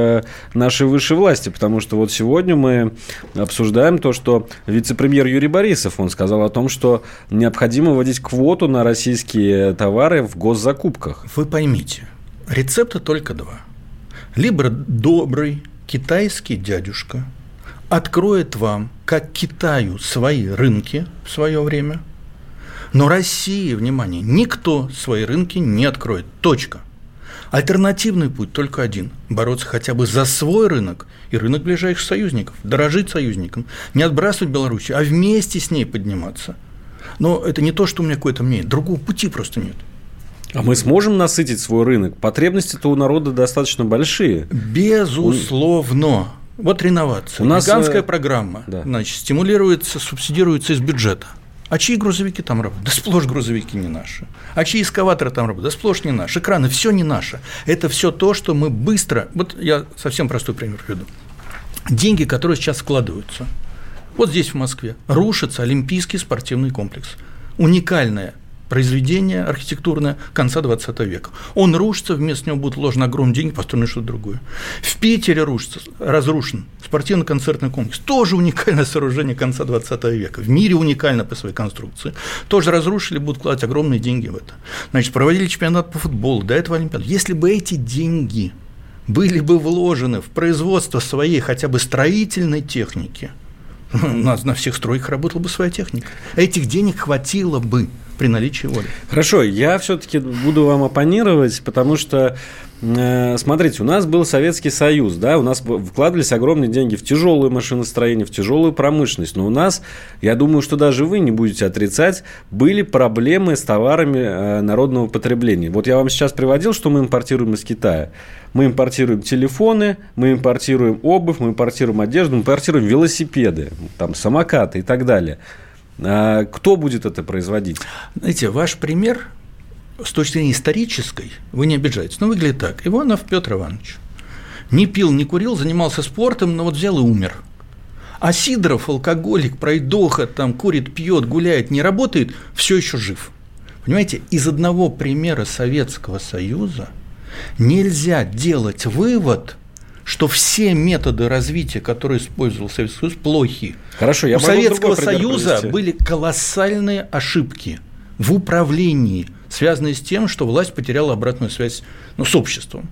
нашей 0.54 0.86
высшей 0.86 1.16
власти, 1.16 1.48
потому 1.48 1.80
что 1.80 1.96
вот 1.96 2.10
сегодня 2.10 2.56
мы 2.56 2.92
обсуждаем 3.34 3.98
то, 3.98 4.12
что 4.12 4.48
вице-премьер 4.66 5.26
Юрий 5.26 5.48
Борисов, 5.48 6.00
он 6.00 6.10
сказал 6.10 6.42
о 6.42 6.48
том, 6.48 6.68
что 6.68 7.02
необходимо 7.30 7.92
вводить 7.92 8.20
квоту 8.20 8.68
на 8.68 8.84
российские 8.84 9.74
товары 9.74 10.22
в 10.22 10.36
госзакупках. 10.36 11.26
Вы 11.36 11.46
поймите, 11.46 12.08
рецепта 12.48 13.00
только 13.00 13.34
два. 13.34 13.60
Либо 14.34 14.68
добрый, 14.68 15.62
китайский 15.88 16.56
дядюшка 16.56 17.24
откроет 17.88 18.54
вам, 18.54 18.90
как 19.06 19.32
Китаю, 19.32 19.98
свои 19.98 20.46
рынки 20.46 21.06
в 21.24 21.30
свое 21.30 21.62
время, 21.62 22.00
но 22.92 23.08
России, 23.08 23.74
внимание, 23.74 24.20
никто 24.20 24.90
свои 24.90 25.24
рынки 25.24 25.58
не 25.58 25.86
откроет. 25.86 26.26
Точка. 26.42 26.80
Альтернативный 27.50 28.28
путь 28.28 28.52
только 28.52 28.82
один– 28.82 29.10
бороться 29.30 29.66
хотя 29.66 29.94
бы 29.94 30.06
за 30.06 30.26
свой 30.26 30.68
рынок 30.68 31.06
и 31.30 31.38
рынок 31.38 31.62
ближайших 31.62 32.06
союзников, 32.06 32.54
дорожить 32.62 33.08
союзникам, 33.08 33.64
не 33.94 34.02
отбрасывать 34.02 34.52
Белоруссию, 34.52 34.98
а 34.98 35.02
вместе 35.02 35.58
с 35.58 35.70
ней 35.70 35.86
подниматься. 35.86 36.56
Но 37.18 37.42
это 37.42 37.62
не 37.62 37.72
то, 37.72 37.86
что 37.86 38.02
у 38.02 38.04
меня 38.04 38.16
какое-то 38.16 38.42
мнение, 38.42 38.66
другого 38.66 38.98
пути 38.98 39.28
просто 39.28 39.60
нет. 39.60 39.76
А 40.54 40.62
мы 40.62 40.76
сможем 40.76 41.16
насытить 41.16 41.60
свой 41.60 41.84
рынок? 41.84 42.16
Потребности-то 42.16 42.90
у 42.90 42.96
народа 42.96 43.32
достаточно 43.32 43.84
большие. 43.84 44.46
Безусловно. 44.50 46.28
Вот 46.56 46.82
реновация. 46.82 47.44
У 47.44 47.48
нас 47.48 47.66
Гигантская 47.66 48.00
э, 48.00 48.04
программа. 48.04 48.64
Да. 48.66 48.82
Значит, 48.82 49.16
стимулируется, 49.18 49.98
субсидируется 50.00 50.72
из 50.72 50.80
бюджета. 50.80 51.26
А 51.68 51.78
чьи 51.78 51.96
грузовики 51.96 52.42
там 52.42 52.62
работают? 52.62 52.86
Да 52.86 52.90
сплошь 52.92 53.26
грузовики 53.26 53.76
не 53.76 53.88
наши. 53.88 54.26
А 54.54 54.64
чьи 54.64 54.82
эскаваторы 54.82 55.30
там 55.30 55.46
работают? 55.46 55.72
Да 55.72 55.78
сплошь 55.78 56.02
не 56.04 56.12
наши. 56.12 56.38
Экраны, 56.38 56.68
все 56.68 56.90
не 56.90 57.04
наше. 57.04 57.40
Это 57.66 57.88
все 57.88 58.10
то, 58.10 58.32
что 58.32 58.54
мы 58.54 58.70
быстро... 58.70 59.28
Вот 59.34 59.54
я 59.60 59.84
совсем 59.96 60.28
простой 60.28 60.54
пример 60.54 60.80
приведу. 60.84 61.04
Деньги, 61.90 62.24
которые 62.24 62.56
сейчас 62.56 62.78
вкладываются. 62.78 63.46
Вот 64.16 64.30
здесь, 64.30 64.48
в 64.48 64.54
Москве, 64.54 64.96
рушится 65.06 65.62
Олимпийский 65.62 66.18
спортивный 66.18 66.70
комплекс. 66.70 67.10
Уникальная 67.58 68.34
произведение 68.68 69.44
архитектурное 69.44 70.16
конца 70.32 70.60
20 70.60 71.00
века. 71.00 71.30
Он 71.54 71.74
рушится, 71.74 72.14
вместо 72.14 72.50
него 72.50 72.58
будут 72.58 72.76
вложены 72.76 73.04
огромные 73.04 73.34
деньги, 73.34 73.54
построены 73.54 73.86
что-то 73.86 74.06
другое. 74.06 74.40
В 74.82 74.96
Питере 74.98 75.42
рушится, 75.42 75.80
разрушен 75.98 76.66
спортивно-концертный 76.84 77.70
комплекс. 77.70 77.98
Тоже 77.98 78.36
уникальное 78.36 78.84
сооружение 78.84 79.34
конца 79.34 79.64
20 79.64 80.04
века. 80.04 80.40
В 80.40 80.48
мире 80.48 80.74
уникально 80.74 81.24
по 81.24 81.34
своей 81.34 81.54
конструкции. 81.54 82.14
Тоже 82.48 82.70
разрушили, 82.70 83.18
будут 83.18 83.38
вкладывать 83.38 83.64
огромные 83.64 84.00
деньги 84.00 84.28
в 84.28 84.36
это. 84.36 84.54
Значит, 84.90 85.12
проводили 85.12 85.46
чемпионат 85.46 85.92
по 85.92 85.98
футболу, 85.98 86.42
до 86.42 86.54
этого 86.54 86.76
Олимпиаду. 86.76 87.04
Если 87.04 87.32
бы 87.32 87.50
эти 87.50 87.74
деньги 87.74 88.52
были 89.06 89.40
бы 89.40 89.58
вложены 89.58 90.20
в 90.20 90.26
производство 90.26 91.00
своей 91.00 91.40
хотя 91.40 91.68
бы 91.68 91.78
строительной 91.78 92.60
техники, 92.60 93.30
у 93.92 94.06
нас 94.06 94.44
на 94.44 94.54
всех 94.54 94.76
стройках 94.76 95.08
работала 95.08 95.40
бы 95.40 95.48
своя 95.48 95.70
техника. 95.70 96.08
Этих 96.36 96.66
денег 96.66 97.00
хватило 97.00 97.58
бы 97.58 97.88
при 98.18 98.26
наличии 98.26 98.66
воли. 98.66 98.86
Хорошо, 99.08 99.42
я 99.42 99.78
все-таки 99.78 100.18
буду 100.18 100.64
вам 100.64 100.82
оппонировать, 100.82 101.62
потому 101.64 101.96
что 101.96 102.36
э, 102.82 103.36
Смотрите, 103.38 103.82
у 103.82 103.86
нас 103.86 104.06
был 104.06 104.24
Советский 104.24 104.70
Союз, 104.70 105.14
да, 105.14 105.38
у 105.38 105.42
нас 105.42 105.60
вкладывались 105.60 106.32
огромные 106.32 106.68
деньги 106.68 106.96
в 106.96 107.04
тяжелое 107.04 107.48
машиностроение, 107.48 108.26
в 108.26 108.30
тяжелую 108.30 108.72
промышленность, 108.72 109.36
но 109.36 109.46
у 109.46 109.50
нас, 109.50 109.82
я 110.20 110.34
думаю, 110.34 110.62
что 110.62 110.76
даже 110.76 111.04
вы 111.04 111.20
не 111.20 111.30
будете 111.30 111.64
отрицать, 111.66 112.24
были 112.50 112.82
проблемы 112.82 113.56
с 113.56 113.62
товарами 113.62 114.18
э, 114.18 114.60
народного 114.62 115.06
потребления. 115.06 115.70
Вот 115.70 115.86
я 115.86 115.96
вам 115.96 116.08
сейчас 116.08 116.32
приводил, 116.32 116.72
что 116.72 116.90
мы 116.90 117.00
импортируем 117.00 117.54
из 117.54 117.64
Китая. 117.64 118.10
Мы 118.52 118.66
импортируем 118.66 119.22
телефоны, 119.22 119.98
мы 120.16 120.32
импортируем 120.32 120.98
обувь, 121.02 121.36
мы 121.38 121.50
импортируем 121.50 122.00
одежду, 122.00 122.34
мы 122.34 122.40
импортируем 122.40 122.86
велосипеды, 122.86 123.70
там, 123.98 124.14
самокаты 124.14 124.80
и 124.80 124.82
так 124.82 125.04
далее. 125.04 125.38
А 125.98 126.44
кто 126.44 126.76
будет 126.76 127.06
это 127.06 127.22
производить? 127.22 127.78
Знаете, 128.14 128.50
ваш 128.50 128.76
пример 128.76 129.26
с 130.02 130.12
точки 130.12 130.34
зрения 130.34 130.52
исторической, 130.52 131.32
вы 131.52 131.66
не 131.66 131.74
обижаетесь, 131.74 132.20
но 132.20 132.28
выглядит 132.28 132.58
так. 132.58 132.86
Иванов 132.86 133.22
Петр 133.22 133.54
Иванович 133.54 133.96
не 134.70 134.86
пил, 134.86 135.10
не 135.10 135.24
курил, 135.24 135.56
занимался 135.56 136.02
спортом, 136.02 136.56
но 136.56 136.64
вот 136.64 136.74
взял 136.74 136.98
и 136.98 137.02
умер. 137.02 137.34
А 138.20 138.32
Сидоров, 138.32 138.88
алкоголик, 138.88 139.58
пройдоха, 139.58 140.26
там 140.26 140.52
курит, 140.52 140.94
пьет, 140.94 141.26
гуляет, 141.26 141.70
не 141.70 141.82
работает, 141.82 142.34
все 142.54 142.76
еще 142.76 142.98
жив. 142.98 143.30
Понимаете, 143.84 144.22
из 144.30 144.46
одного 144.46 144.90
примера 144.90 145.44
Советского 145.44 146.18
Союза 146.18 146.90
нельзя 147.58 148.24
делать 148.24 148.86
вывод, 148.86 149.56
что 150.08 150.26
все 150.26 150.72
методы 150.72 151.28
развития, 151.28 151.82
которые 151.82 152.18
использовал 152.18 152.70
Советский 152.70 153.00
Союз, 153.00 153.14
плохи. 153.14 153.76
Хорошо, 153.98 154.26
я 154.26 154.38
У 154.38 154.40
Советского 154.40 154.94
Союза 154.94 155.50
привести. 155.50 155.68
были 155.68 155.92
колоссальные 155.92 157.02
ошибки 157.12 157.78
в 158.16 158.32
управлении, 158.32 159.28
связанные 159.50 159.94
с 159.94 160.00
тем, 160.00 160.26
что 160.26 160.46
власть 160.46 160.72
потеряла 160.72 161.12
обратную 161.12 161.50
связь 161.50 161.82
ну, 162.16 162.24
с 162.24 162.34
обществом. 162.34 162.88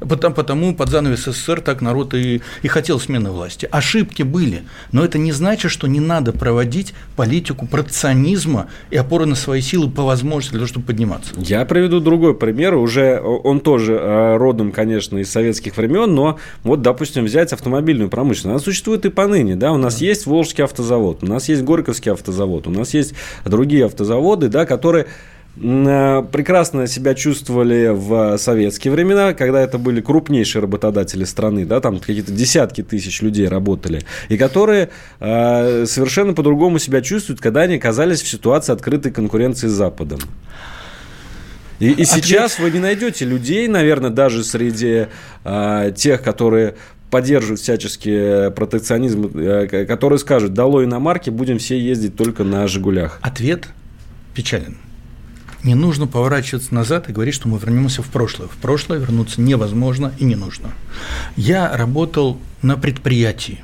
Потому, 0.00 0.34
потому 0.34 0.74
под 0.74 0.90
занавес 0.90 1.24
СССР 1.24 1.60
так 1.60 1.80
народ 1.80 2.14
и, 2.14 2.40
и 2.62 2.68
хотел 2.68 3.00
смены 3.00 3.30
власти. 3.30 3.68
Ошибки 3.70 4.22
были, 4.22 4.62
но 4.92 5.04
это 5.04 5.18
не 5.18 5.32
значит, 5.32 5.70
что 5.70 5.86
не 5.86 6.00
надо 6.00 6.32
проводить 6.32 6.94
политику 7.16 7.66
протекционизма 7.66 8.68
и 8.90 8.96
опоры 8.96 9.26
на 9.26 9.34
свои 9.34 9.60
силы 9.60 9.90
по 9.90 10.04
возможности 10.04 10.52
для 10.52 10.60
того, 10.60 10.68
чтобы 10.68 10.86
подниматься. 10.86 11.32
Я 11.36 11.64
приведу 11.64 12.00
другой 12.00 12.34
пример, 12.34 12.74
уже 12.74 13.20
он 13.20 13.60
тоже 13.60 13.94
э, 13.94 14.36
родом, 14.36 14.72
конечно, 14.72 15.18
из 15.18 15.30
советских 15.30 15.76
времен, 15.76 16.14
но 16.14 16.38
вот, 16.62 16.82
допустим, 16.82 17.24
взять 17.24 17.52
автомобильную 17.52 18.08
промышленность. 18.08 18.46
Она 18.46 18.58
существует 18.58 19.04
и 19.04 19.10
поныне, 19.10 19.56
да, 19.56 19.72
у 19.72 19.78
нас 19.78 19.98
да. 19.98 20.06
есть 20.06 20.26
Волжский 20.26 20.64
автозавод, 20.64 21.22
у 21.22 21.26
нас 21.26 21.48
есть 21.48 21.62
Горьковский 21.62 22.12
автозавод, 22.12 22.66
у 22.66 22.70
нас 22.70 22.94
есть 22.94 23.14
другие 23.44 23.86
автозаводы, 23.86 24.48
да, 24.48 24.64
которые 24.64 25.06
Э, 25.06 25.12
прекрасно 25.58 26.86
себя 26.86 27.14
чувствовали 27.14 27.88
в 27.92 28.38
советские 28.38 28.92
времена, 28.92 29.34
когда 29.34 29.60
это 29.60 29.78
были 29.78 30.00
крупнейшие 30.00 30.62
работодатели 30.62 31.24
страны, 31.24 31.64
да, 31.64 31.80
там 31.80 31.98
какие-то 31.98 32.32
десятки 32.32 32.82
тысяч 32.82 33.22
людей 33.22 33.48
работали, 33.48 34.02
и 34.28 34.36
которые 34.36 34.90
э, 35.20 35.84
совершенно 35.86 36.32
по-другому 36.34 36.78
себя 36.78 37.00
чувствуют, 37.00 37.40
когда 37.40 37.62
они 37.62 37.76
оказались 37.76 38.22
в 38.22 38.28
ситуации 38.28 38.72
открытой 38.72 39.10
конкуренции 39.10 39.66
с 39.66 39.72
Западом. 39.72 40.20
И, 41.80 41.90
и 41.90 42.04
сейчас 42.04 42.58
вы 42.58 42.70
не 42.70 42.80
найдете 42.80 43.24
людей, 43.24 43.68
наверное, 43.68 44.10
даже 44.10 44.44
среди 44.44 45.06
э, 45.44 45.92
тех, 45.96 46.22
которые 46.22 46.74
поддерживают 47.10 47.60
всячески 47.60 48.50
протекционизм, 48.50 49.30
э, 49.34 49.86
которые 49.86 50.18
скажут, 50.18 50.54
долой 50.54 50.84
иномарки, 50.84 51.30
будем 51.30 51.58
все 51.58 51.78
ездить 51.78 52.16
только 52.16 52.44
на 52.44 52.66
«Жигулях». 52.68 53.18
Ответ 53.22 53.68
печален. 54.34 54.76
Не 55.68 55.74
нужно 55.74 56.06
поворачиваться 56.06 56.74
назад 56.74 57.10
и 57.10 57.12
говорить, 57.12 57.34
что 57.34 57.46
мы 57.46 57.58
вернемся 57.58 58.02
в 58.02 58.06
прошлое. 58.06 58.48
В 58.48 58.56
прошлое 58.56 59.00
вернуться 59.00 59.42
невозможно 59.42 60.14
и 60.16 60.24
не 60.24 60.34
нужно. 60.34 60.70
Я 61.36 61.76
работал 61.76 62.40
на 62.62 62.78
предприятии. 62.78 63.58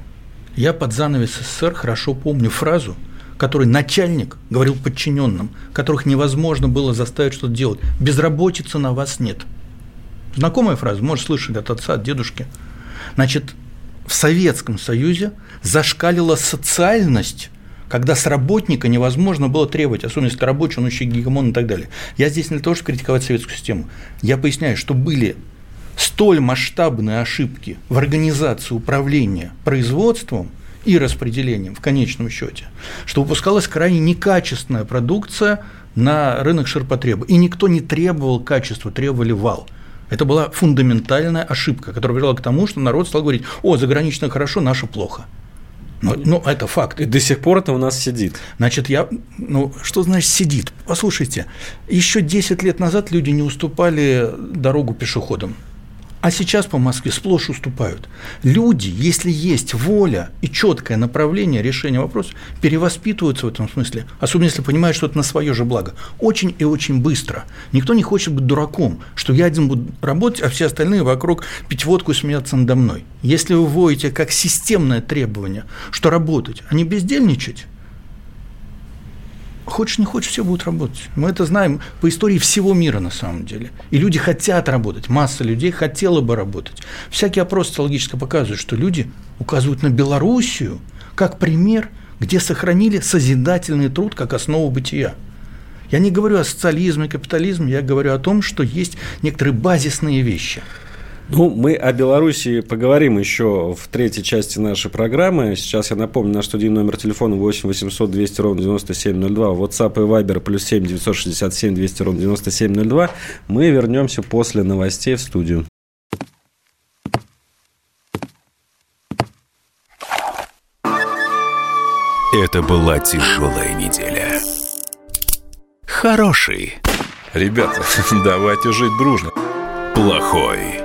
Я 0.54 0.74
под 0.74 0.92
занавес 0.92 1.30
СССР 1.30 1.72
хорошо 1.72 2.12
помню 2.12 2.50
фразу, 2.50 2.94
которую 3.38 3.70
начальник 3.70 4.36
говорил 4.50 4.74
подчиненным, 4.74 5.48
которых 5.72 6.04
невозможно 6.04 6.68
было 6.68 6.92
заставить 6.92 7.32
что-то 7.32 7.54
делать. 7.54 7.80
Безработицы 7.98 8.76
на 8.76 8.92
вас 8.92 9.18
нет. 9.18 9.38
Знакомая 10.36 10.76
фраза, 10.76 11.02
может, 11.02 11.24
слышали 11.24 11.56
от 11.56 11.70
отца, 11.70 11.94
от 11.94 12.02
дедушки. 12.02 12.46
Значит, 13.14 13.54
в 14.06 14.12
Советском 14.12 14.78
Союзе 14.78 15.32
зашкалила 15.62 16.36
социальность 16.36 17.48
когда 17.88 18.14
с 18.14 18.26
работника 18.26 18.88
невозможно 18.88 19.48
было 19.48 19.68
требовать, 19.68 20.04
особенно 20.04 20.28
если 20.30 20.44
рабочий, 20.44 20.80
он 20.80 20.86
еще 20.86 21.04
гегемон 21.04 21.50
и 21.50 21.52
так 21.52 21.66
далее. 21.66 21.88
Я 22.16 22.28
здесь 22.28 22.50
не 22.50 22.56
для 22.56 22.64
того, 22.64 22.74
чтобы 22.74 22.92
критиковать 22.92 23.24
советскую 23.24 23.56
систему. 23.56 23.88
Я 24.22 24.36
поясняю, 24.36 24.76
что 24.76 24.94
были 24.94 25.36
столь 25.96 26.40
масштабные 26.40 27.20
ошибки 27.20 27.78
в 27.88 27.98
организации 27.98 28.74
управления 28.74 29.52
производством 29.64 30.50
и 30.84 30.98
распределением 30.98 31.74
в 31.74 31.80
конечном 31.80 32.28
счете, 32.28 32.66
что 33.06 33.22
выпускалась 33.22 33.68
крайне 33.68 34.00
некачественная 34.00 34.84
продукция 34.84 35.64
на 35.94 36.42
рынок 36.42 36.66
ширпотреба. 36.66 37.26
И 37.26 37.36
никто 37.36 37.68
не 37.68 37.80
требовал 37.80 38.40
качества, 38.40 38.90
требовали 38.90 39.32
вал. 39.32 39.68
Это 40.10 40.24
была 40.24 40.50
фундаментальная 40.50 41.42
ошибка, 41.42 41.92
которая 41.92 42.16
привела 42.18 42.34
к 42.34 42.42
тому, 42.42 42.66
что 42.66 42.80
народ 42.80 43.08
стал 43.08 43.22
говорить, 43.22 43.44
о, 43.62 43.76
заграничное 43.76 44.28
хорошо, 44.28 44.60
наше 44.60 44.86
плохо. 44.86 45.24
Ну, 46.04 46.22
ну, 46.24 46.42
это 46.44 46.66
факт. 46.66 47.00
И 47.00 47.04
до 47.06 47.20
сих 47.20 47.40
пор 47.40 47.58
это 47.58 47.72
у 47.72 47.78
нас 47.78 47.98
сидит. 47.98 48.36
Значит, 48.58 48.88
я. 48.88 49.08
Ну, 49.38 49.72
что 49.82 50.02
значит 50.02 50.30
сидит? 50.30 50.72
Послушайте, 50.86 51.46
еще 51.88 52.20
10 52.20 52.62
лет 52.62 52.80
назад 52.80 53.10
люди 53.10 53.30
не 53.30 53.42
уступали 53.42 54.30
дорогу 54.38 54.94
пешеходам 54.94 55.54
а 56.24 56.30
сейчас 56.30 56.64
по 56.64 56.78
Москве 56.78 57.12
сплошь 57.12 57.50
уступают. 57.50 58.08
Люди, 58.42 58.88
если 58.88 59.30
есть 59.30 59.74
воля 59.74 60.30
и 60.40 60.48
четкое 60.48 60.96
направление 60.96 61.60
решения 61.60 62.00
вопроса, 62.00 62.30
перевоспитываются 62.62 63.44
в 63.44 63.50
этом 63.50 63.68
смысле, 63.68 64.06
особенно 64.20 64.46
если 64.46 64.62
понимают, 64.62 64.96
что 64.96 65.04
это 65.04 65.18
на 65.18 65.22
свое 65.22 65.52
же 65.52 65.66
благо. 65.66 65.92
Очень 66.18 66.54
и 66.58 66.64
очень 66.64 67.02
быстро. 67.02 67.44
Никто 67.72 67.92
не 67.92 68.02
хочет 68.02 68.32
быть 68.32 68.46
дураком, 68.46 69.02
что 69.14 69.34
я 69.34 69.44
один 69.44 69.68
буду 69.68 69.92
работать, 70.00 70.40
а 70.40 70.48
все 70.48 70.64
остальные 70.64 71.02
вокруг 71.02 71.44
пить 71.68 71.84
водку 71.84 72.12
и 72.12 72.14
смеяться 72.14 72.56
надо 72.56 72.74
мной. 72.74 73.04
Если 73.20 73.52
вы 73.52 73.66
вводите 73.66 74.10
как 74.10 74.30
системное 74.30 75.02
требование, 75.02 75.64
что 75.90 76.08
работать, 76.08 76.62
а 76.70 76.74
не 76.74 76.84
бездельничать, 76.84 77.66
Хочешь, 79.74 79.98
не 79.98 80.04
хочешь, 80.04 80.30
все 80.30 80.44
будут 80.44 80.66
работать. 80.66 81.10
Мы 81.16 81.30
это 81.30 81.44
знаем 81.44 81.80
по 82.00 82.08
истории 82.08 82.38
всего 82.38 82.74
мира 82.74 83.00
на 83.00 83.10
самом 83.10 83.44
деле. 83.44 83.72
И 83.90 83.98
люди 83.98 84.20
хотят 84.20 84.68
работать, 84.68 85.08
масса 85.08 85.42
людей 85.42 85.72
хотела 85.72 86.20
бы 86.20 86.36
работать. 86.36 86.84
Всякие 87.10 87.42
опросы 87.42 87.70
социологически 87.70 88.14
показывают, 88.14 88.60
что 88.60 88.76
люди 88.76 89.10
указывают 89.40 89.82
на 89.82 89.88
Белоруссию 89.88 90.78
как 91.16 91.40
пример, 91.40 91.88
где 92.20 92.38
сохранили 92.38 93.00
созидательный 93.00 93.88
труд 93.88 94.14
как 94.14 94.32
основу 94.32 94.70
бытия. 94.70 95.16
Я 95.90 95.98
не 95.98 96.12
говорю 96.12 96.38
о 96.38 96.44
социализме, 96.44 97.08
капитализме, 97.08 97.72
я 97.72 97.82
говорю 97.82 98.14
о 98.14 98.20
том, 98.20 98.42
что 98.42 98.62
есть 98.62 98.96
некоторые 99.22 99.54
базисные 99.54 100.22
вещи– 100.22 100.62
ну, 101.28 101.48
мы 101.48 101.74
о 101.74 101.92
Беларуси 101.92 102.60
поговорим 102.60 103.18
еще 103.18 103.74
в 103.74 103.88
третьей 103.88 104.22
части 104.22 104.58
нашей 104.58 104.90
программы. 104.90 105.56
Сейчас 105.56 105.90
я 105.90 105.96
напомню, 105.96 106.34
наш 106.34 106.46
студийный 106.46 106.82
номер 106.82 106.96
телефона 106.98 107.36
8 107.36 107.66
800 107.66 108.10
200 108.10 108.40
ровно 108.42 108.62
9702, 108.62 109.48
WhatsApp 109.48 109.94
и 109.96 110.06
Viber 110.06 110.40
плюс 110.40 110.64
7 110.64 110.84
967 110.84 111.74
200 111.74 112.02
ровно 112.02 112.20
9702. 112.20 113.10
Мы 113.48 113.70
вернемся 113.70 114.22
после 114.22 114.62
новостей 114.62 115.14
в 115.14 115.20
студию. 115.20 115.64
Это 122.42 122.62
была 122.62 122.98
тяжелая 122.98 123.74
неделя. 123.74 124.40
Хороший. 125.86 126.74
Ребята, 127.32 127.82
давайте 128.24 128.72
жить 128.72 128.92
дружно. 128.98 129.30
Плохой 129.94 130.84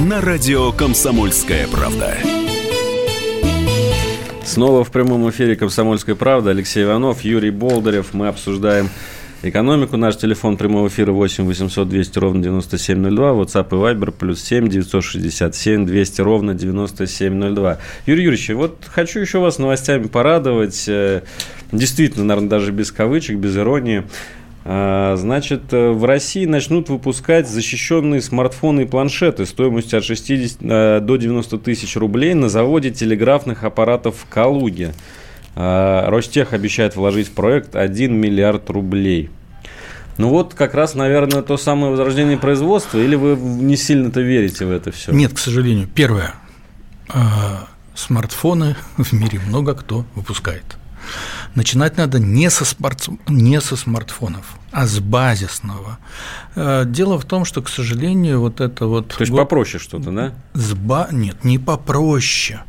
на 0.00 0.20
радио 0.20 0.72
«Комсомольская 0.72 1.66
правда». 1.68 2.14
Снова 4.44 4.84
в 4.84 4.90
прямом 4.90 5.30
эфире 5.30 5.56
«Комсомольская 5.56 6.14
правда». 6.14 6.50
Алексей 6.50 6.84
Иванов, 6.84 7.22
Юрий 7.22 7.50
Болдырев. 7.50 8.14
Мы 8.14 8.28
обсуждаем 8.28 8.88
экономику. 9.42 9.96
Наш 9.96 10.16
телефон 10.16 10.56
прямого 10.56 10.88
эфира 10.88 11.12
8 11.12 11.44
800 11.44 11.88
200 11.88 12.18
ровно 12.18 12.42
9702. 12.42 13.30
WhatsApp 13.30 13.68
и 13.70 13.74
Viber 13.74 14.10
плюс 14.10 14.42
7 14.42 14.68
967 14.68 15.86
200 15.86 16.20
ровно 16.20 16.54
9702. 16.54 17.78
Юрий 18.06 18.24
Юрьевич, 18.24 18.50
вот 18.50 18.84
хочу 18.86 19.20
еще 19.20 19.38
вас 19.38 19.58
новостями 19.58 20.08
порадовать. 20.08 20.84
Э, 20.88 21.22
действительно, 21.72 22.24
наверное, 22.24 22.50
даже 22.50 22.72
без 22.72 22.92
кавычек, 22.92 23.36
без 23.36 23.56
иронии. 23.56 24.04
А, 24.62 25.16
значит, 25.16 25.72
э, 25.72 25.90
в 25.90 26.04
России 26.04 26.44
начнут 26.44 26.88
выпускать 26.90 27.48
защищенные 27.48 28.20
смартфоны 28.20 28.82
и 28.82 28.84
планшеты 28.84 29.46
стоимостью 29.46 29.98
от 29.98 30.04
60 30.04 30.58
э, 30.60 31.00
до 31.00 31.16
90 31.16 31.58
тысяч 31.58 31.96
рублей 31.96 32.34
на 32.34 32.48
заводе 32.48 32.90
телеграфных 32.90 33.64
аппаратов 33.64 34.16
в 34.18 34.28
Калуге. 34.28 34.92
А, 35.56 36.08
Ростех 36.10 36.52
обещает 36.52 36.94
вложить 36.94 37.28
в 37.28 37.32
проект 37.32 37.74
1 37.74 38.14
миллиард 38.14 38.68
рублей. 38.68 39.30
Ну 40.18 40.28
вот 40.28 40.52
как 40.52 40.74
раз, 40.74 40.94
наверное, 40.94 41.40
то 41.40 41.56
самое 41.56 41.90
возрождение 41.92 42.36
производства, 42.36 42.98
или 42.98 43.14
вы 43.14 43.36
не 43.36 43.76
сильно-то 43.76 44.20
верите 44.20 44.66
в 44.66 44.70
это 44.70 44.92
все? 44.92 45.12
Нет, 45.12 45.32
к 45.32 45.38
сожалению. 45.38 45.88
Первое. 45.94 46.34
А, 47.08 47.66
смартфоны 47.94 48.76
в 48.98 49.12
мире 49.14 49.40
много 49.46 49.74
кто 49.74 50.04
выпускает. 50.14 50.76
Начинать 51.54 51.96
надо 51.96 52.18
не 52.18 52.48
со, 52.50 52.64
смарт... 52.64 53.08
не 53.28 53.60
со 53.60 53.76
смартфонов, 53.76 54.56
а 54.70 54.86
с 54.86 55.00
базисного. 55.00 55.98
Э, 56.54 56.84
дело 56.86 57.18
в 57.18 57.24
том, 57.24 57.44
что, 57.44 57.60
к 57.62 57.68
сожалению, 57.68 58.40
вот 58.40 58.60
это 58.60 58.86
вот... 58.86 59.08
То 59.08 59.22
есть 59.22 59.32
попроще 59.32 59.82
что-то, 59.82 60.12
да? 60.12 60.34
С 60.54 60.74
ба... 60.74 61.08
Нет, 61.10 61.44
не 61.44 61.58
попроще. 61.58 62.62